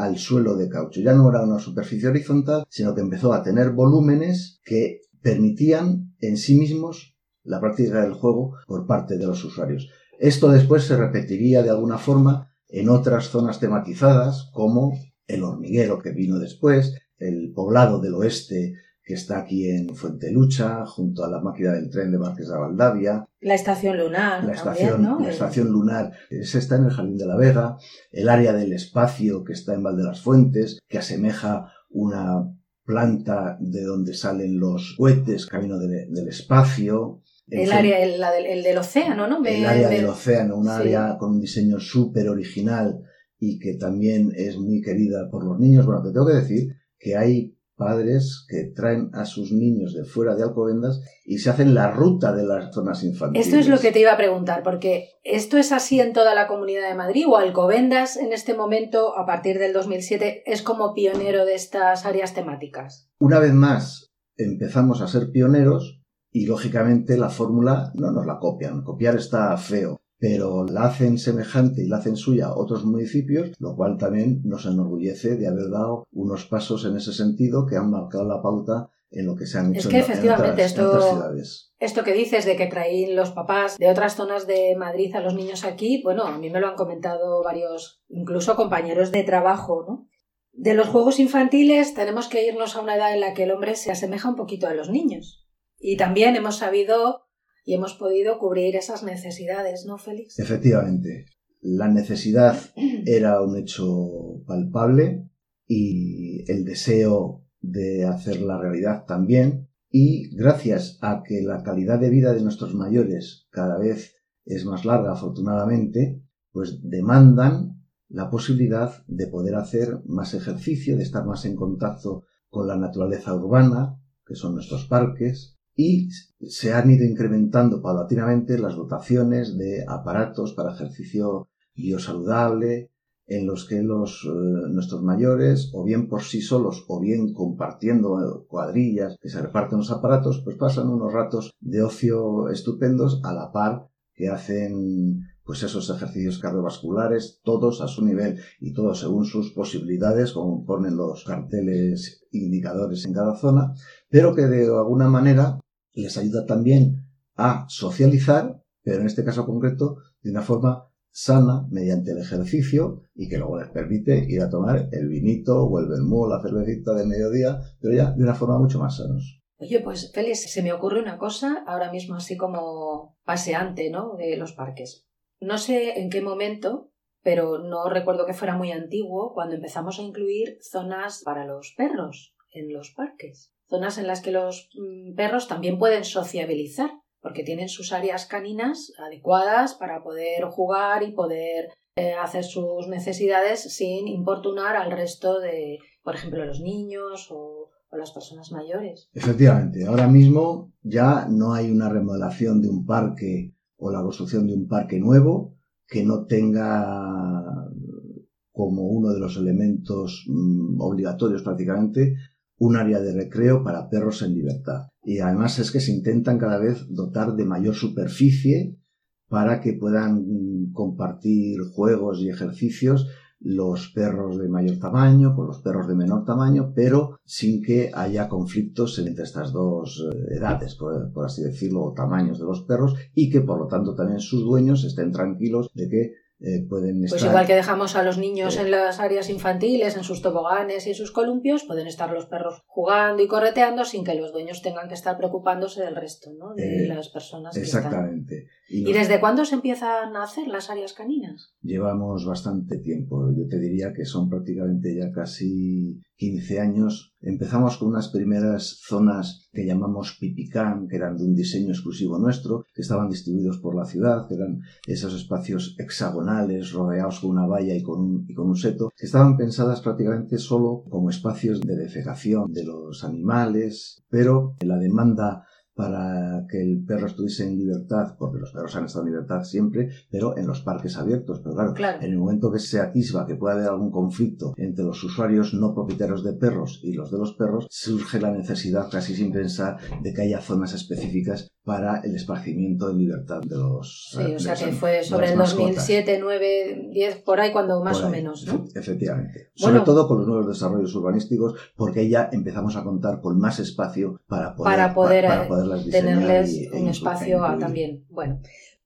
al 0.00 0.18
suelo 0.18 0.56
de 0.56 0.68
caucho. 0.68 1.00
Ya 1.00 1.12
no 1.12 1.28
era 1.28 1.42
una 1.42 1.58
superficie 1.58 2.08
horizontal, 2.08 2.64
sino 2.68 2.94
que 2.94 3.00
empezó 3.00 3.32
a 3.32 3.42
tener 3.42 3.70
volúmenes 3.70 4.60
que 4.64 5.02
permitían 5.22 6.14
en 6.20 6.36
sí 6.36 6.56
mismos 6.56 7.16
la 7.42 7.60
práctica 7.60 8.02
del 8.02 8.14
juego 8.14 8.56
por 8.66 8.86
parte 8.86 9.18
de 9.18 9.26
los 9.26 9.44
usuarios. 9.44 9.90
Esto 10.18 10.50
después 10.50 10.84
se 10.84 10.96
repetiría 10.96 11.62
de 11.62 11.70
alguna 11.70 11.98
forma 11.98 12.50
en 12.68 12.88
otras 12.88 13.26
zonas 13.28 13.60
tematizadas 13.60 14.50
como 14.52 14.98
el 15.26 15.44
hormiguero 15.44 15.98
que 15.98 16.12
vino 16.12 16.38
después, 16.38 16.94
el 17.18 17.52
poblado 17.54 18.00
del 18.00 18.14
oeste 18.14 18.74
que 19.10 19.14
está 19.14 19.40
aquí 19.40 19.68
en 19.68 19.88
Fuente 19.96 20.30
Lucha, 20.30 20.86
junto 20.86 21.24
a 21.24 21.28
la 21.28 21.40
máquina 21.40 21.72
del 21.72 21.90
tren 21.90 22.12
de 22.12 22.18
Marques 22.18 22.46
de 22.46 22.56
Valdavia. 22.56 23.26
La 23.40 23.54
estación 23.54 23.98
lunar. 23.98 24.44
La 24.44 24.52
estación, 24.52 25.02
la 25.20 25.28
estación 25.28 25.68
lunar, 25.68 26.12
esa 26.30 26.58
está 26.58 26.76
en 26.76 26.84
el 26.84 26.92
Jardín 26.92 27.18
de 27.18 27.26
la 27.26 27.36
Vega. 27.36 27.76
El 28.12 28.28
área 28.28 28.52
del 28.52 28.72
espacio 28.72 29.42
que 29.42 29.52
está 29.52 29.74
en 29.74 29.82
Val 29.82 29.96
de 29.96 30.04
las 30.04 30.20
Fuentes, 30.20 30.78
que 30.86 30.98
asemeja 30.98 31.72
una 31.88 32.54
planta 32.84 33.56
de 33.58 33.82
donde 33.82 34.14
salen 34.14 34.60
los 34.60 34.94
cohetes, 34.96 35.46
camino 35.46 35.76
del 35.80 36.28
espacio. 36.28 37.20
El, 37.48 37.72
área, 37.72 37.98
el, 37.98 38.62
del, 38.62 38.78
océano, 38.78 39.26
¿no? 39.26 39.44
el 39.44 39.66
área 39.66 39.88
del 39.88 40.06
océano, 40.06 40.56
un 40.56 40.68
área 40.68 41.16
con 41.18 41.32
un 41.32 41.40
diseño 41.40 41.80
súper 41.80 42.28
original 42.28 43.02
y 43.40 43.58
que 43.58 43.74
también 43.74 44.30
es 44.36 44.56
muy 44.56 44.80
querida 44.80 45.28
por 45.32 45.44
los 45.44 45.58
niños. 45.58 45.84
Bueno, 45.84 46.00
te 46.00 46.12
tengo 46.12 46.28
que 46.28 46.34
decir 46.34 46.76
que 46.96 47.16
hay 47.16 47.56
padres 47.80 48.44
que 48.46 48.64
traen 48.64 49.10
a 49.14 49.24
sus 49.24 49.52
niños 49.52 49.94
de 49.94 50.04
fuera 50.04 50.36
de 50.36 50.42
Alcobendas 50.42 51.00
y 51.24 51.38
se 51.38 51.48
hacen 51.48 51.74
la 51.74 51.90
ruta 51.90 52.34
de 52.34 52.44
las 52.44 52.74
zonas 52.74 53.02
infantiles. 53.02 53.46
Esto 53.46 53.58
es 53.58 53.68
lo 53.68 53.80
que 53.80 53.90
te 53.90 54.00
iba 54.00 54.12
a 54.12 54.18
preguntar, 54.18 54.62
porque 54.62 55.08
¿esto 55.24 55.56
es 55.56 55.72
así 55.72 55.98
en 55.98 56.12
toda 56.12 56.34
la 56.34 56.46
Comunidad 56.46 56.86
de 56.86 56.94
Madrid 56.94 57.24
o 57.26 57.38
Alcobendas 57.38 58.18
en 58.18 58.34
este 58.34 58.52
momento, 58.54 59.16
a 59.18 59.24
partir 59.24 59.58
del 59.58 59.72
2007, 59.72 60.42
es 60.44 60.60
como 60.60 60.92
pionero 60.92 61.46
de 61.46 61.54
estas 61.54 62.04
áreas 62.04 62.34
temáticas? 62.34 63.08
Una 63.18 63.38
vez 63.38 63.54
más, 63.54 64.12
empezamos 64.36 65.00
a 65.00 65.08
ser 65.08 65.30
pioneros 65.32 66.02
y 66.30 66.44
lógicamente 66.46 67.16
la 67.16 67.30
fórmula 67.30 67.92
no 67.94 68.12
nos 68.12 68.26
la 68.26 68.38
copian. 68.38 68.82
Copiar 68.84 69.16
está 69.16 69.56
feo 69.56 69.99
pero 70.20 70.66
la 70.66 70.84
hacen 70.84 71.16
semejante 71.16 71.82
y 71.82 71.88
la 71.88 71.96
hacen 71.96 72.14
suya 72.14 72.54
otros 72.54 72.84
municipios, 72.84 73.52
lo 73.58 73.74
cual 73.74 73.96
también 73.96 74.42
nos 74.44 74.66
enorgullece 74.66 75.36
de 75.36 75.48
haber 75.48 75.70
dado 75.70 76.06
unos 76.12 76.44
pasos 76.44 76.84
en 76.84 76.96
ese 76.96 77.14
sentido 77.14 77.66
que 77.66 77.76
han 77.76 77.90
marcado 77.90 78.28
la 78.28 78.42
pauta 78.42 78.90
en 79.10 79.26
lo 79.26 79.34
que 79.34 79.46
se 79.46 79.58
han 79.58 79.74
hecho 79.74 79.88
es 79.88 79.92
que 79.92 79.98
efectivamente 79.98 80.62
esto, 80.62 81.00
ciudades. 81.00 81.72
Esto 81.80 82.04
que 82.04 82.12
dices 82.12 82.44
de 82.44 82.54
que 82.54 82.66
traen 82.66 83.16
los 83.16 83.30
papás 83.30 83.78
de 83.78 83.88
otras 83.88 84.14
zonas 84.14 84.46
de 84.46 84.76
Madrid 84.76 85.16
a 85.16 85.20
los 85.20 85.34
niños 85.34 85.64
aquí, 85.64 86.02
bueno, 86.04 86.24
a 86.24 86.38
mí 86.38 86.50
me 86.50 86.60
lo 86.60 86.68
han 86.68 86.76
comentado 86.76 87.42
varios, 87.42 88.02
incluso 88.08 88.54
compañeros 88.54 89.10
de 89.10 89.24
trabajo, 89.24 89.84
¿no? 89.88 90.06
De 90.52 90.74
los 90.74 90.88
juegos 90.88 91.18
infantiles 91.18 91.94
tenemos 91.94 92.28
que 92.28 92.46
irnos 92.46 92.76
a 92.76 92.82
una 92.82 92.96
edad 92.96 93.14
en 93.14 93.20
la 93.20 93.32
que 93.32 93.44
el 93.44 93.52
hombre 93.52 93.74
se 93.74 93.90
asemeja 93.90 94.28
un 94.28 94.36
poquito 94.36 94.66
a 94.66 94.74
los 94.74 94.90
niños. 94.90 95.46
Y 95.78 95.96
también 95.96 96.36
hemos 96.36 96.58
sabido 96.58 97.29
y 97.64 97.74
hemos 97.74 97.94
podido 97.94 98.38
cubrir 98.38 98.76
esas 98.76 99.02
necesidades, 99.02 99.84
¿no, 99.86 99.98
Félix? 99.98 100.38
Efectivamente. 100.38 101.26
La 101.60 101.88
necesidad 101.88 102.56
era 103.06 103.42
un 103.42 103.56
hecho 103.56 104.42
palpable 104.46 105.28
y 105.66 106.50
el 106.50 106.64
deseo 106.64 107.44
de 107.60 108.04
hacer 108.04 108.40
la 108.40 108.58
realidad 108.58 109.04
también. 109.06 109.68
Y 109.90 110.34
gracias 110.36 110.98
a 111.00 111.22
que 111.24 111.42
la 111.42 111.62
calidad 111.62 111.98
de 111.98 112.10
vida 112.10 112.32
de 112.32 112.42
nuestros 112.42 112.74
mayores 112.74 113.46
cada 113.50 113.78
vez 113.78 114.16
es 114.44 114.64
más 114.64 114.84
larga, 114.84 115.12
afortunadamente, 115.12 116.22
pues 116.52 116.80
demandan 116.82 117.80
la 118.08 118.30
posibilidad 118.30 119.04
de 119.06 119.26
poder 119.28 119.54
hacer 119.54 120.00
más 120.06 120.34
ejercicio, 120.34 120.96
de 120.96 121.04
estar 121.04 121.24
más 121.24 121.44
en 121.44 121.54
contacto 121.54 122.24
con 122.48 122.66
la 122.66 122.76
naturaleza 122.76 123.34
urbana, 123.34 124.00
que 124.26 124.34
son 124.34 124.54
nuestros 124.54 124.86
parques, 124.86 125.59
y 125.80 126.10
se 126.46 126.74
han 126.74 126.90
ido 126.90 127.06
incrementando 127.06 127.80
paulatinamente 127.80 128.58
las 128.58 128.76
dotaciones 128.76 129.56
de 129.56 129.84
aparatos 129.88 130.52
para 130.52 130.74
ejercicio 130.74 131.48
biosaludable 131.74 132.90
en 133.26 133.46
los 133.46 133.66
que 133.66 133.82
los, 133.82 134.26
eh, 134.26 134.68
nuestros 134.70 135.02
mayores, 135.02 135.70
o 135.72 135.84
bien 135.84 136.08
por 136.08 136.22
sí 136.22 136.42
solos, 136.42 136.84
o 136.88 137.00
bien 137.00 137.32
compartiendo 137.32 138.44
cuadrillas 138.48 139.16
que 139.22 139.30
se 139.30 139.40
reparten 139.40 139.78
los 139.78 139.90
aparatos, 139.90 140.42
pues 140.44 140.56
pasan 140.56 140.88
unos 140.88 141.12
ratos 141.12 141.52
de 141.60 141.82
ocio 141.82 142.50
estupendos 142.50 143.20
a 143.24 143.32
la 143.32 143.50
par 143.50 143.88
que 144.12 144.28
hacen 144.28 145.22
pues 145.44 145.62
esos 145.62 145.88
ejercicios 145.90 146.38
cardiovasculares, 146.38 147.40
todos 147.42 147.80
a 147.80 147.88
su 147.88 148.04
nivel 148.04 148.38
y 148.60 148.72
todos 148.74 149.00
según 149.00 149.24
sus 149.24 149.52
posibilidades, 149.52 150.32
como 150.32 150.64
ponen 150.66 150.96
los 150.96 151.24
carteles 151.24 152.24
indicadores 152.30 153.04
en 153.06 153.14
cada 153.14 153.36
zona, 153.36 153.72
pero 154.08 154.34
que 154.34 154.42
de 154.42 154.66
alguna 154.66 155.08
manera 155.08 155.59
les 155.92 156.16
ayuda 156.16 156.46
también 156.46 157.06
a 157.36 157.66
socializar, 157.68 158.62
pero 158.82 159.00
en 159.00 159.06
este 159.06 159.24
caso 159.24 159.46
concreto 159.46 159.96
de 160.22 160.30
una 160.30 160.42
forma 160.42 160.90
sana 161.10 161.66
mediante 161.70 162.12
el 162.12 162.18
ejercicio 162.18 163.02
y 163.14 163.28
que 163.28 163.38
luego 163.38 163.58
les 163.58 163.70
permite 163.70 164.26
ir 164.28 164.40
a 164.42 164.48
tomar 164.48 164.88
el 164.92 165.08
vinito 165.08 165.64
o 165.64 165.80
el 165.80 165.88
vermú 165.88 166.26
la 166.28 166.40
cervecita 166.40 166.94
de 166.94 167.06
mediodía, 167.06 167.58
pero 167.80 167.94
ya 167.94 168.12
de 168.12 168.22
una 168.22 168.34
forma 168.34 168.58
mucho 168.58 168.78
más 168.78 168.96
sanos. 168.96 169.40
Oye, 169.58 169.80
pues 169.80 170.10
Félix, 170.12 170.50
se 170.50 170.62
me 170.62 170.72
ocurre 170.72 171.02
una 171.02 171.18
cosa 171.18 171.62
ahora 171.66 171.92
mismo 171.92 172.14
así 172.14 172.36
como 172.36 173.18
paseante, 173.24 173.90
¿no? 173.90 174.14
De 174.16 174.36
los 174.36 174.52
parques. 174.52 175.06
No 175.40 175.58
sé 175.58 176.00
en 176.00 176.08
qué 176.08 176.22
momento, 176.22 176.90
pero 177.22 177.58
no 177.58 177.90
recuerdo 177.90 178.24
que 178.24 178.32
fuera 178.32 178.56
muy 178.56 178.72
antiguo, 178.72 179.34
cuando 179.34 179.56
empezamos 179.56 179.98
a 179.98 180.02
incluir 180.02 180.58
zonas 180.62 181.22
para 181.24 181.44
los 181.44 181.74
perros 181.76 182.34
en 182.52 182.72
los 182.72 182.90
parques. 182.92 183.52
Zonas 183.70 183.98
en 183.98 184.06
las 184.06 184.20
que 184.20 184.32
los 184.32 184.68
mm, 184.74 185.14
perros 185.14 185.48
también 185.48 185.78
pueden 185.78 186.04
sociabilizar, 186.04 186.90
porque 187.22 187.44
tienen 187.44 187.68
sus 187.68 187.92
áreas 187.92 188.26
caninas 188.26 188.92
adecuadas 188.98 189.74
para 189.74 190.02
poder 190.02 190.44
jugar 190.46 191.02
y 191.04 191.12
poder 191.12 191.68
eh, 191.96 192.14
hacer 192.14 192.44
sus 192.44 192.88
necesidades 192.88 193.74
sin 193.74 194.08
importunar 194.08 194.76
al 194.76 194.90
resto 194.90 195.38
de, 195.38 195.78
por 196.02 196.16
ejemplo, 196.16 196.44
los 196.44 196.60
niños 196.60 197.28
o, 197.30 197.70
o 197.90 197.96
las 197.96 198.10
personas 198.10 198.50
mayores. 198.52 199.08
Efectivamente, 199.14 199.86
ahora 199.86 200.08
mismo 200.08 200.72
ya 200.82 201.26
no 201.28 201.52
hay 201.52 201.70
una 201.70 201.88
remodelación 201.88 202.60
de 202.60 202.68
un 202.68 202.84
parque 202.84 203.54
o 203.76 203.90
la 203.90 204.02
construcción 204.02 204.46
de 204.46 204.54
un 204.54 204.66
parque 204.66 204.98
nuevo 204.98 205.54
que 205.86 206.04
no 206.04 206.26
tenga 206.26 207.68
como 208.52 208.82
uno 208.88 209.12
de 209.12 209.20
los 209.20 209.36
elementos 209.36 210.24
mm, 210.28 210.80
obligatorios 210.80 211.42
prácticamente 211.42 212.16
un 212.60 212.76
área 212.76 213.00
de 213.00 213.14
recreo 213.14 213.64
para 213.64 213.88
perros 213.88 214.22
en 214.22 214.34
libertad. 214.34 214.88
Y 215.02 215.20
además 215.20 215.58
es 215.58 215.72
que 215.72 215.80
se 215.80 215.92
intentan 215.92 216.38
cada 216.38 216.58
vez 216.58 216.86
dotar 216.90 217.34
de 217.34 217.46
mayor 217.46 217.74
superficie 217.74 218.76
para 219.28 219.60
que 219.62 219.72
puedan 219.72 220.26
mm, 220.26 220.72
compartir 220.72 221.62
juegos 221.72 222.20
y 222.20 222.28
ejercicios 222.28 223.08
los 223.40 223.88
perros 223.94 224.38
de 224.38 224.50
mayor 224.50 224.78
tamaño 224.78 225.34
con 225.34 225.46
los 225.46 225.60
perros 225.60 225.88
de 225.88 225.94
menor 225.94 226.26
tamaño, 226.26 226.72
pero 226.74 227.18
sin 227.24 227.62
que 227.62 227.90
haya 227.94 228.28
conflictos 228.28 228.98
entre 228.98 229.24
estas 229.24 229.52
dos 229.52 230.06
eh, 230.12 230.36
edades, 230.36 230.74
por, 230.74 231.10
por, 231.14 231.24
así 231.24 231.42
decirlo, 231.42 231.82
o 231.82 231.94
tamaños 231.94 232.38
de 232.38 232.44
los 232.44 232.60
perros, 232.64 232.94
y 233.14 233.30
que 233.30 233.40
por 233.40 233.58
lo 233.58 233.66
tanto 233.66 233.94
también 233.94 234.20
sus 234.20 234.44
dueños 234.44 234.84
estén 234.84 235.10
tranquilos 235.10 235.70
de 235.72 235.88
que 235.88 236.12
eh, 236.42 236.64
pueden 236.66 237.04
Pues 237.06 237.22
igual 237.22 237.46
que 237.46 237.54
dejamos 237.54 237.96
a 237.96 238.02
los 238.02 238.16
niños 238.16 238.56
en 238.56 238.70
las 238.70 238.98
áreas 238.98 239.28
infantiles, 239.28 239.96
en 239.96 240.04
sus 240.04 240.22
toboganes 240.22 240.86
y 240.86 240.90
en 240.90 240.94
sus 240.94 241.12
columpios, 241.12 241.64
pueden 241.64 241.86
estar 241.86 242.10
los 242.10 242.26
perros 242.26 242.62
jugando 242.66 243.22
y 243.22 243.28
correteando 243.28 243.84
sin 243.84 244.04
que 244.04 244.14
los 244.14 244.32
dueños 244.32 244.62
tengan 244.62 244.88
que 244.88 244.94
estar 244.94 245.18
preocupándose 245.18 245.82
del 245.82 245.96
resto, 245.96 246.32
¿no? 246.32 246.54
De 246.54 246.84
eh, 246.84 246.88
las 246.88 247.10
personas. 247.10 247.54
Exactamente. 247.56 248.46
¿Y, 248.72 248.92
desde 248.92 249.18
cuándo 249.18 249.44
se 249.44 249.56
empiezan 249.56 250.14
a 250.14 250.22
hacer 250.22 250.46
las 250.46 250.70
áreas 250.70 250.92
caninas? 250.92 251.52
Llevamos 251.60 252.24
bastante 252.24 252.78
tiempo. 252.78 253.28
Yo 253.36 253.48
te 253.48 253.58
diría 253.58 253.92
que 253.92 254.04
son 254.04 254.28
prácticamente 254.28 254.96
ya 254.96 255.10
casi 255.10 256.00
15 256.16 256.60
años. 256.60 257.12
Empezamos 257.20 257.78
con 257.78 257.88
unas 257.88 258.10
primeras 258.10 258.78
zonas 258.86 259.48
que 259.52 259.66
llamamos 259.66 260.16
pipicán, 260.20 260.86
que 260.86 260.96
eran 260.96 261.16
de 261.16 261.24
un 261.24 261.34
diseño 261.34 261.70
exclusivo 261.70 262.18
nuestro, 262.18 262.64
que 262.72 262.82
estaban 262.82 263.08
distribuidos 263.08 263.58
por 263.58 263.74
la 263.74 263.86
ciudad, 263.86 264.28
que 264.28 264.34
eran 264.34 264.60
esos 264.86 265.14
espacios 265.14 265.74
hexagonales 265.78 266.72
rodeados 266.72 267.20
con 267.20 267.30
una 267.30 267.46
valla 267.46 267.74
y 267.74 267.82
con 267.82 268.00
un, 268.00 268.24
y 268.28 268.34
con 268.34 268.48
un 268.48 268.56
seto, 268.56 268.92
que 268.96 269.06
estaban 269.06 269.36
pensadas 269.36 269.80
prácticamente 269.80 270.38
solo 270.38 270.84
como 270.88 271.10
espacios 271.10 271.60
de 271.60 271.74
defecación 271.74 272.52
de 272.52 272.64
los 272.64 273.02
animales, 273.02 274.00
pero 274.08 274.54
la 274.60 274.78
demanda 274.78 275.44
para 275.74 276.46
que 276.48 276.60
el 276.60 276.84
perro 276.84 277.06
estuviese 277.06 277.46
en 277.46 277.58
libertad, 277.58 278.16
porque 278.18 278.38
los 278.38 278.52
perros 278.52 278.76
han 278.76 278.86
estado 278.86 279.06
en 279.06 279.12
libertad 279.12 279.42
siempre, 279.44 279.90
pero 280.10 280.36
en 280.36 280.46
los 280.46 280.60
parques 280.60 280.96
abiertos. 280.96 281.40
Pero 281.40 281.74
claro, 281.74 282.02
en 282.02 282.10
el 282.10 282.18
momento 282.18 282.50
que 282.52 282.58
se 282.58 282.80
atisba 282.80 283.26
que 283.26 283.36
puede 283.36 283.54
haber 283.54 283.68
algún 283.68 283.90
conflicto 283.90 284.52
entre 284.56 284.84
los 284.84 285.02
usuarios 285.02 285.54
no 285.54 285.74
propietarios 285.74 286.24
de 286.24 286.34
perros 286.34 286.80
y 286.82 286.92
los 286.92 287.10
de 287.10 287.18
los 287.18 287.34
perros, 287.34 287.66
surge 287.70 288.20
la 288.20 288.30
necesidad, 288.30 288.90
casi 288.90 289.14
sin 289.14 289.32
pensar, 289.32 289.78
de 290.02 290.12
que 290.12 290.22
haya 290.22 290.40
zonas 290.40 290.74
específicas 290.74 291.52
para 291.64 292.00
el 292.00 292.14
esparcimiento 292.14 292.90
en 292.90 292.98
libertad 292.98 293.40
de 293.42 293.56
los 293.56 294.10
Sí, 294.12 294.34
o 294.34 294.38
sea 294.38 294.54
que 294.54 294.72
fue 294.72 295.04
sobre 295.04 295.32
el 295.32 295.38
2007, 295.38 296.18
9, 296.20 296.88
10, 296.92 297.16
por 297.18 297.40
ahí 297.40 297.52
cuando 297.52 297.82
más 297.84 298.00
o 298.02 298.08
menos, 298.08 298.46
¿no? 298.46 298.64
Efectivamente. 298.74 299.50
Sobre 299.54 299.80
todo 299.80 300.08
con 300.08 300.18
los 300.18 300.26
nuevos 300.26 300.48
desarrollos 300.48 300.94
urbanísticos, 300.94 301.54
porque 301.76 302.08
ya 302.08 302.30
empezamos 302.32 302.76
a 302.76 302.84
contar 302.84 303.20
con 303.20 303.38
más 303.38 303.60
espacio 303.60 304.20
para 304.26 304.54
poder, 304.54 305.26
para 305.26 305.48
poder, 305.48 305.90
tenerles 305.90 306.56
e 306.56 306.80
un 306.80 306.88
espacio 306.88 307.40
también. 307.58 308.04
Bueno, 308.08 308.40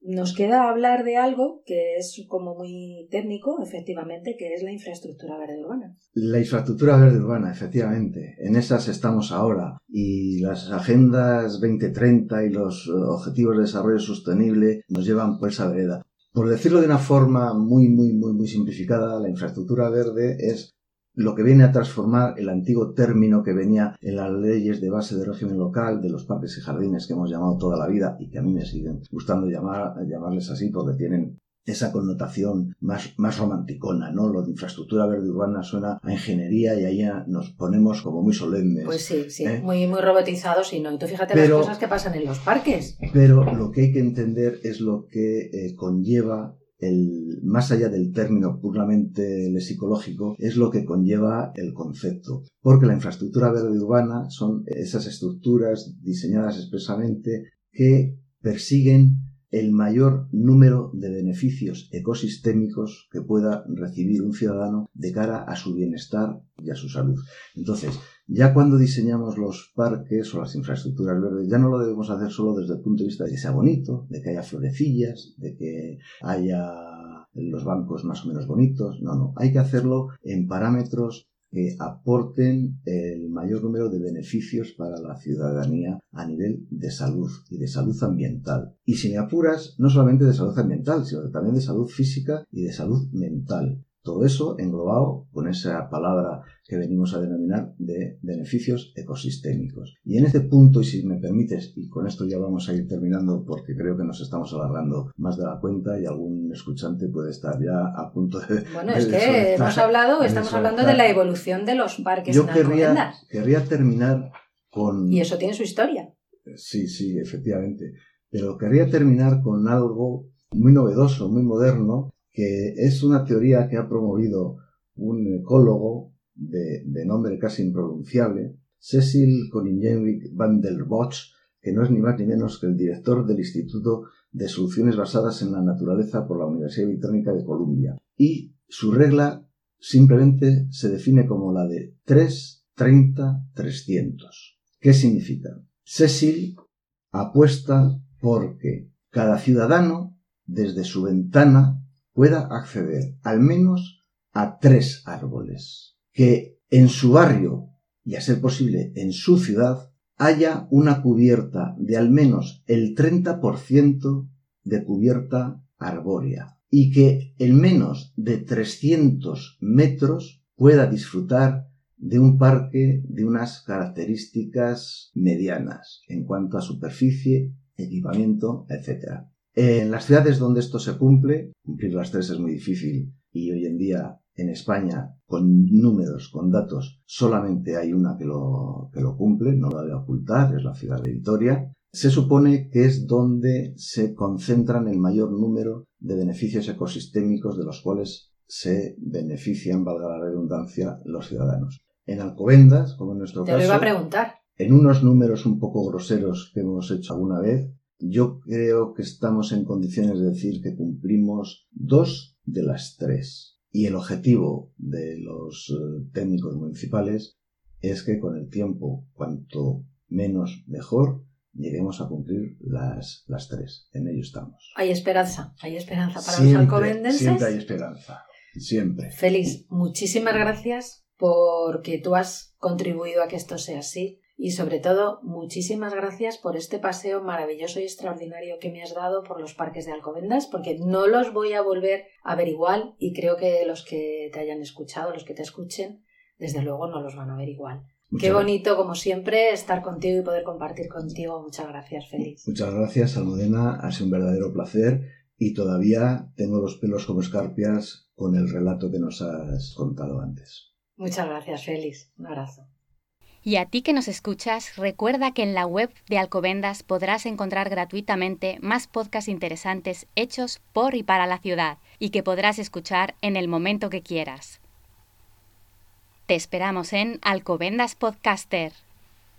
nos 0.04 0.34
queda 0.34 0.68
hablar 0.68 1.04
de 1.04 1.16
algo 1.16 1.62
que 1.64 1.96
es 1.96 2.24
como 2.28 2.54
muy 2.54 3.08
técnico, 3.10 3.62
efectivamente, 3.62 4.36
que 4.38 4.54
es 4.54 4.62
la 4.62 4.72
infraestructura 4.72 5.38
verde 5.38 5.60
urbana. 5.64 5.96
La 6.12 6.38
infraestructura 6.38 6.96
verde 6.96 7.18
urbana, 7.18 7.50
efectivamente. 7.50 8.36
En 8.38 8.56
esas 8.56 8.88
estamos 8.88 9.32
ahora. 9.32 9.78
Y 9.88 10.40
las 10.40 10.70
agendas 10.70 11.60
2030 11.60 12.44
y 12.44 12.50
los 12.50 12.88
objetivos 12.88 13.56
de 13.56 13.62
desarrollo 13.62 13.98
sostenible 13.98 14.82
nos 14.88 15.06
llevan 15.06 15.38
por 15.38 15.48
esa 15.48 15.70
vereda. 15.70 16.02
Por 16.32 16.50
decirlo 16.50 16.80
de 16.80 16.86
una 16.86 16.98
forma 16.98 17.54
muy, 17.54 17.88
muy, 17.88 18.12
muy, 18.12 18.32
muy 18.34 18.48
simplificada, 18.48 19.20
la 19.20 19.30
infraestructura 19.30 19.88
verde 19.88 20.36
es 20.40 20.74
lo 21.14 21.34
que 21.34 21.42
viene 21.42 21.64
a 21.64 21.72
transformar 21.72 22.34
el 22.38 22.48
antiguo 22.48 22.92
término 22.92 23.42
que 23.42 23.52
venía 23.52 23.96
en 24.00 24.16
las 24.16 24.32
leyes 24.32 24.80
de 24.80 24.90
base 24.90 25.16
de 25.16 25.24
régimen 25.24 25.58
local 25.58 26.00
de 26.00 26.10
los 26.10 26.24
parques 26.24 26.58
y 26.58 26.60
jardines 26.60 27.06
que 27.06 27.12
hemos 27.12 27.30
llamado 27.30 27.56
toda 27.56 27.78
la 27.78 27.86
vida 27.86 28.16
y 28.18 28.28
que 28.28 28.38
a 28.38 28.42
mí 28.42 28.52
me 28.52 28.64
siguen 28.64 29.00
gustando 29.10 29.46
llamar, 29.46 29.94
llamarles 30.06 30.50
así 30.50 30.70
porque 30.70 30.96
tienen 30.96 31.38
esa 31.66 31.92
connotación 31.92 32.76
más, 32.80 33.14
más 33.16 33.38
romanticona, 33.38 34.10
¿no? 34.10 34.28
Lo 34.28 34.42
de 34.42 34.50
infraestructura 34.50 35.06
verde 35.06 35.30
urbana 35.30 35.62
suena 35.62 35.98
a 36.02 36.12
ingeniería 36.12 36.78
y 36.78 36.84
ahí 36.84 37.08
nos 37.26 37.52
ponemos 37.52 38.02
como 38.02 38.22
muy 38.22 38.34
solemnes. 38.34 38.84
Pues 38.84 39.02
sí, 39.02 39.30
sí, 39.30 39.46
¿eh? 39.46 39.60
muy, 39.62 39.86
muy 39.86 40.00
robotizados 40.00 40.72
y 40.74 40.80
no. 40.80 40.92
Y 40.92 40.98
tú 40.98 41.06
fíjate 41.06 41.34
las 41.34 41.48
cosas 41.48 41.78
que 41.78 41.88
pasan 41.88 42.14
en 42.16 42.26
los 42.26 42.38
parques. 42.40 42.98
Pero 43.12 43.44
lo 43.54 43.70
que 43.70 43.82
hay 43.82 43.92
que 43.92 44.00
entender 44.00 44.60
es 44.62 44.80
lo 44.80 45.06
que 45.06 45.50
eh, 45.52 45.74
conlleva 45.74 46.54
el, 46.78 47.40
más 47.42 47.70
allá 47.72 47.88
del 47.88 48.12
término 48.12 48.60
puramente 48.60 49.60
psicológico, 49.60 50.36
es 50.38 50.56
lo 50.56 50.70
que 50.70 50.84
conlleva 50.84 51.52
el 51.54 51.72
concepto. 51.72 52.42
Porque 52.60 52.86
la 52.86 52.94
infraestructura 52.94 53.52
verde 53.52 53.78
urbana 53.78 54.28
son 54.30 54.64
esas 54.66 55.06
estructuras 55.06 55.96
diseñadas 56.02 56.56
expresamente 56.56 57.50
que 57.70 58.18
persiguen 58.40 59.18
el 59.50 59.70
mayor 59.70 60.26
número 60.32 60.90
de 60.94 61.10
beneficios 61.10 61.88
ecosistémicos 61.92 63.08
que 63.12 63.22
pueda 63.22 63.64
recibir 63.68 64.20
un 64.22 64.32
ciudadano 64.32 64.90
de 64.94 65.12
cara 65.12 65.44
a 65.44 65.54
su 65.54 65.74
bienestar 65.74 66.40
y 66.58 66.70
a 66.70 66.74
su 66.74 66.88
salud. 66.88 67.20
Entonces, 67.54 68.00
ya 68.26 68.54
cuando 68.54 68.78
diseñamos 68.78 69.36
los 69.36 69.72
parques 69.74 70.34
o 70.34 70.40
las 70.40 70.54
infraestructuras 70.54 71.20
verdes, 71.20 71.48
ya 71.48 71.58
no 71.58 71.68
lo 71.68 71.78
debemos 71.78 72.10
hacer 72.10 72.30
solo 72.30 72.54
desde 72.54 72.74
el 72.74 72.80
punto 72.80 73.02
de 73.02 73.08
vista 73.08 73.24
de 73.24 73.30
que 73.30 73.38
sea 73.38 73.50
bonito, 73.50 74.06
de 74.08 74.22
que 74.22 74.30
haya 74.30 74.42
florecillas, 74.42 75.34
de 75.36 75.54
que 75.56 75.98
haya 76.22 76.72
los 77.34 77.64
bancos 77.64 78.04
más 78.04 78.24
o 78.24 78.28
menos 78.28 78.46
bonitos. 78.46 79.02
No, 79.02 79.14
no. 79.14 79.32
Hay 79.36 79.52
que 79.52 79.58
hacerlo 79.58 80.08
en 80.22 80.46
parámetros 80.46 81.28
que 81.50 81.76
aporten 81.78 82.80
el 82.84 83.30
mayor 83.30 83.62
número 83.62 83.88
de 83.88 84.00
beneficios 84.00 84.72
para 84.72 84.98
la 84.98 85.16
ciudadanía 85.16 86.00
a 86.10 86.26
nivel 86.26 86.66
de 86.70 86.90
salud 86.90 87.30
y 87.48 87.58
de 87.58 87.68
salud 87.68 87.96
ambiental. 88.02 88.74
Y 88.84 88.94
si 88.94 89.10
me 89.10 89.18
apuras, 89.18 89.76
no 89.78 89.88
solamente 89.88 90.24
de 90.24 90.34
salud 90.34 90.58
ambiental, 90.58 91.06
sino 91.06 91.30
también 91.30 91.54
de 91.54 91.60
salud 91.60 91.88
física 91.88 92.44
y 92.50 92.64
de 92.64 92.72
salud 92.72 93.08
mental. 93.12 93.84
Todo 94.04 94.26
eso 94.26 94.56
englobado 94.58 95.26
con 95.32 95.48
esa 95.48 95.88
palabra 95.88 96.42
que 96.68 96.76
venimos 96.76 97.14
a 97.14 97.20
denominar 97.20 97.72
de 97.78 98.18
beneficios 98.20 98.92
ecosistémicos. 98.96 99.96
Y 100.04 100.18
en 100.18 100.26
este 100.26 100.42
punto, 100.42 100.82
y 100.82 100.84
si 100.84 101.06
me 101.06 101.16
permites, 101.16 101.72
y 101.74 101.88
con 101.88 102.06
esto 102.06 102.26
ya 102.26 102.36
vamos 102.36 102.68
a 102.68 102.74
ir 102.74 102.86
terminando 102.86 103.42
porque 103.46 103.74
creo 103.74 103.96
que 103.96 104.04
nos 104.04 104.20
estamos 104.20 104.52
alargando 104.52 105.10
más 105.16 105.38
de 105.38 105.44
la 105.44 105.58
cuenta 105.58 105.98
y 105.98 106.04
algún 106.04 106.52
escuchante 106.52 107.08
puede 107.08 107.30
estar 107.30 107.54
ya 107.58 107.80
a 107.96 108.12
punto 108.12 108.40
de... 108.40 108.62
Bueno, 108.74 108.92
es 108.92 109.06
que 109.06 109.54
hemos 109.54 109.78
hablado, 109.78 110.22
estamos 110.22 110.52
hablando 110.52 110.84
de 110.84 110.94
la 110.94 111.08
evolución 111.08 111.64
de 111.64 111.74
los 111.74 111.96
parques 111.96 112.36
Yo 112.36 112.46
querría, 112.46 113.14
querría 113.30 113.64
terminar 113.64 114.32
con... 114.68 115.10
Y 115.10 115.22
eso 115.22 115.38
tiene 115.38 115.54
su 115.54 115.62
historia. 115.62 116.12
Sí, 116.56 116.88
sí, 116.88 117.18
efectivamente. 117.18 117.94
Pero 118.28 118.58
querría 118.58 118.90
terminar 118.90 119.40
con 119.40 119.66
algo 119.66 120.28
muy 120.52 120.72
novedoso, 120.72 121.30
muy 121.30 121.42
moderno, 121.42 122.13
que 122.34 122.74
es 122.76 123.04
una 123.04 123.24
teoría 123.24 123.68
que 123.68 123.76
ha 123.76 123.88
promovido 123.88 124.56
un 124.96 125.32
ecólogo 125.34 126.12
de, 126.34 127.04
nombre 127.06 127.38
casi 127.38 127.62
impronunciable, 127.62 128.58
Cecil 128.76 129.48
Koningenwijk 129.50 130.34
van 130.34 130.60
der 130.60 130.82
Bosch, 130.84 131.32
que 131.60 131.72
no 131.72 131.84
es 131.84 131.90
ni 131.90 132.00
más 132.00 132.18
ni 132.18 132.26
menos 132.26 132.58
que 132.58 132.66
el 132.66 132.76
director 132.76 133.24
del 133.24 133.38
Instituto 133.38 134.08
de 134.32 134.48
Soluciones 134.48 134.96
Basadas 134.96 135.42
en 135.42 135.52
la 135.52 135.62
Naturaleza 135.62 136.26
por 136.26 136.38
la 136.38 136.46
Universidad 136.46 136.88
Británica 136.88 137.32
de 137.32 137.44
Columbia. 137.44 137.96
Y 138.16 138.56
su 138.68 138.92
regla 138.92 139.48
simplemente 139.78 140.66
se 140.70 140.90
define 140.90 141.26
como 141.26 141.52
la 141.52 141.66
de 141.66 141.96
3, 142.04 142.66
30, 142.74 143.46
300. 143.54 144.58
¿Qué 144.80 144.92
significa? 144.92 145.50
Cecil 145.84 146.56
apuesta 147.12 147.96
porque 148.20 148.90
cada 149.10 149.38
ciudadano, 149.38 150.18
desde 150.46 150.82
su 150.82 151.04
ventana, 151.04 151.83
pueda 152.14 152.48
acceder 152.50 153.18
al 153.22 153.40
menos 153.40 154.00
a 154.32 154.58
tres 154.58 155.02
árboles. 155.04 155.98
Que 156.12 156.58
en 156.70 156.88
su 156.88 157.12
barrio, 157.12 157.68
y 158.04 158.14
a 158.14 158.20
ser 158.20 158.40
posible 158.40 158.92
en 158.94 159.12
su 159.12 159.38
ciudad, 159.38 159.90
haya 160.16 160.66
una 160.70 161.02
cubierta 161.02 161.74
de 161.78 161.96
al 161.96 162.10
menos 162.10 162.62
el 162.66 162.94
30% 162.94 164.28
de 164.62 164.84
cubierta 164.84 165.62
arbórea 165.76 166.58
y 166.70 166.90
que 166.92 167.34
en 167.38 167.60
menos 167.60 168.12
de 168.16 168.38
300 168.38 169.58
metros 169.60 170.42
pueda 170.56 170.86
disfrutar 170.86 171.68
de 171.96 172.18
un 172.18 172.38
parque 172.38 173.02
de 173.08 173.24
unas 173.24 173.62
características 173.62 175.10
medianas 175.14 176.02
en 176.08 176.24
cuanto 176.24 176.58
a 176.58 176.62
superficie, 176.62 177.54
equipamiento, 177.76 178.66
etc. 178.68 179.24
En 179.54 179.90
las 179.92 180.06
ciudades 180.06 180.38
donde 180.38 180.60
esto 180.60 180.80
se 180.80 180.98
cumple, 180.98 181.52
cumplir 181.64 181.94
las 181.94 182.10
tres 182.10 182.28
es 182.30 182.40
muy 182.40 182.52
difícil 182.52 183.14
y 183.32 183.52
hoy 183.52 183.66
en 183.66 183.78
día 183.78 184.18
en 184.34 184.48
España, 184.48 185.14
con 185.26 185.66
números, 185.66 186.28
con 186.28 186.50
datos, 186.50 187.00
solamente 187.04 187.76
hay 187.76 187.92
una 187.92 188.16
que 188.18 188.24
lo, 188.24 188.90
que 188.92 189.00
lo 189.00 189.16
cumple, 189.16 189.52
no 189.52 189.70
lo 189.70 189.82
voy 189.82 189.92
a 189.92 189.98
ocultar, 189.98 190.52
es 190.56 190.64
la 190.64 190.74
ciudad 190.74 191.00
de 191.00 191.12
Vitoria. 191.12 191.72
se 191.92 192.10
supone 192.10 192.68
que 192.68 192.84
es 192.84 193.06
donde 193.06 193.74
se 193.76 194.12
concentran 194.12 194.88
el 194.88 194.98
mayor 194.98 195.30
número 195.30 195.84
de 196.00 196.16
beneficios 196.16 196.68
ecosistémicos 196.68 197.56
de 197.56 197.64
los 197.64 197.80
cuales 197.80 198.32
se 198.48 198.96
benefician, 198.98 199.84
valga 199.84 200.08
la 200.08 200.20
redundancia, 200.20 200.98
los 201.04 201.28
ciudadanos. 201.28 201.80
En 202.04 202.20
Alcobendas, 202.20 202.96
como 202.96 203.12
en 203.12 203.18
nuestro 203.18 203.44
caso. 203.44 203.56
Te 203.56 203.62
lo 203.62 203.66
iba 203.68 203.76
a 203.76 203.80
preguntar. 203.80 204.34
En 204.56 204.72
unos 204.72 205.04
números 205.04 205.46
un 205.46 205.60
poco 205.60 205.88
groseros 205.88 206.50
que 206.52 206.60
hemos 206.60 206.90
hecho 206.90 207.14
alguna 207.14 207.40
vez, 207.40 207.72
yo 208.06 208.40
creo 208.40 208.92
que 208.92 209.02
estamos 209.02 209.52
en 209.52 209.64
condiciones 209.64 210.20
de 210.20 210.30
decir 210.30 210.60
que 210.62 210.76
cumplimos 210.76 211.66
dos 211.70 212.36
de 212.44 212.62
las 212.62 212.96
tres. 212.98 213.58
Y 213.70 213.86
el 213.86 213.96
objetivo 213.96 214.72
de 214.76 215.18
los 215.18 215.70
eh, 215.70 216.06
técnicos 216.12 216.54
municipales 216.56 217.38
es 217.80 218.02
que 218.02 218.18
con 218.18 218.36
el 218.36 218.48
tiempo, 218.48 219.06
cuanto 219.14 219.84
menos 220.08 220.64
mejor, 220.66 221.24
lleguemos 221.54 222.00
a 222.00 222.08
cumplir 222.08 222.56
las, 222.60 223.24
las 223.26 223.48
tres. 223.48 223.88
En 223.92 224.06
ello 224.06 224.20
estamos. 224.20 224.72
Hay 224.76 224.90
esperanza, 224.90 225.54
hay 225.60 225.76
esperanza 225.76 226.20
para 226.20 226.36
Siempre, 226.36 226.52
los 226.52 226.62
alcobendenses. 226.62 227.20
Siempre 227.20 227.46
hay 227.46 227.56
esperanza. 227.56 228.22
Siempre. 228.54 229.10
Feliz, 229.12 229.66
muchísimas 229.70 230.34
gracias 230.34 231.06
porque 231.16 231.98
tú 231.98 232.14
has 232.14 232.54
contribuido 232.58 233.22
a 233.22 233.28
que 233.28 233.36
esto 233.36 233.58
sea 233.58 233.80
así 233.80 234.20
y 234.36 234.50
sobre 234.50 234.80
todo 234.80 235.20
muchísimas 235.22 235.94
gracias 235.94 236.38
por 236.38 236.56
este 236.56 236.78
paseo 236.78 237.22
maravilloso 237.22 237.80
y 237.80 237.84
extraordinario 237.84 238.58
que 238.60 238.70
me 238.70 238.82
has 238.82 238.94
dado 238.94 239.22
por 239.22 239.40
los 239.40 239.54
parques 239.54 239.86
de 239.86 239.92
Alcobendas 239.92 240.46
porque 240.46 240.78
no 240.78 241.06
los 241.06 241.32
voy 241.32 241.52
a 241.52 241.62
volver 241.62 242.06
a 242.22 242.34
ver 242.34 242.48
igual 242.48 242.94
y 242.98 243.14
creo 243.14 243.36
que 243.36 243.64
los 243.66 243.84
que 243.84 244.30
te 244.32 244.40
hayan 244.40 244.60
escuchado, 244.60 245.12
los 245.12 245.24
que 245.24 245.34
te 245.34 245.42
escuchen, 245.42 246.04
desde 246.38 246.62
luego 246.62 246.88
no 246.88 247.00
los 247.00 247.14
van 247.14 247.30
a 247.30 247.36
ver 247.36 247.48
igual. 247.48 247.84
Muchas 248.10 248.28
Qué 248.28 248.34
bonito, 248.34 248.76
como 248.76 248.94
siempre, 248.94 249.50
estar 249.50 249.82
contigo 249.82 250.20
y 250.20 250.24
poder 250.24 250.44
compartir 250.44 250.88
contigo. 250.88 251.42
Muchas 251.42 251.66
gracias, 251.68 252.08
Feliz. 252.08 252.46
Muchas 252.46 252.72
gracias, 252.72 253.16
Almudena. 253.16 253.76
Ha 253.80 253.90
sido 253.92 254.06
un 254.06 254.10
verdadero 254.12 254.52
placer 254.52 255.02
y 255.36 255.54
todavía 255.54 256.30
tengo 256.36 256.60
los 256.60 256.76
pelos 256.76 257.06
como 257.06 257.22
escarpias 257.22 258.10
con 258.14 258.36
el 258.36 258.48
relato 258.48 258.90
que 258.90 258.98
nos 258.98 259.22
has 259.22 259.74
contado 259.76 260.20
antes. 260.20 260.74
Muchas 260.96 261.26
gracias, 261.26 261.64
Feliz. 261.64 262.12
Un 262.16 262.26
abrazo. 262.26 262.68
Y 263.46 263.56
a 263.56 263.66
ti 263.66 263.82
que 263.82 263.92
nos 263.92 264.08
escuchas, 264.08 264.76
recuerda 264.76 265.34
que 265.34 265.42
en 265.42 265.52
la 265.52 265.66
web 265.66 265.92
de 266.08 266.16
Alcobendas 266.16 266.82
podrás 266.82 267.26
encontrar 267.26 267.68
gratuitamente 267.68 268.56
más 268.62 268.86
podcasts 268.86 269.28
interesantes 269.28 270.06
hechos 270.16 270.62
por 270.72 270.94
y 270.94 271.02
para 271.02 271.26
la 271.26 271.38
ciudad 271.38 271.76
y 271.98 272.08
que 272.08 272.22
podrás 272.22 272.58
escuchar 272.58 273.16
en 273.20 273.36
el 273.36 273.46
momento 273.46 273.90
que 273.90 274.02
quieras. 274.02 274.62
Te 276.24 276.34
esperamos 276.34 276.94
en 276.94 277.18
Alcobendas 277.20 277.96
Podcaster. 277.96 278.72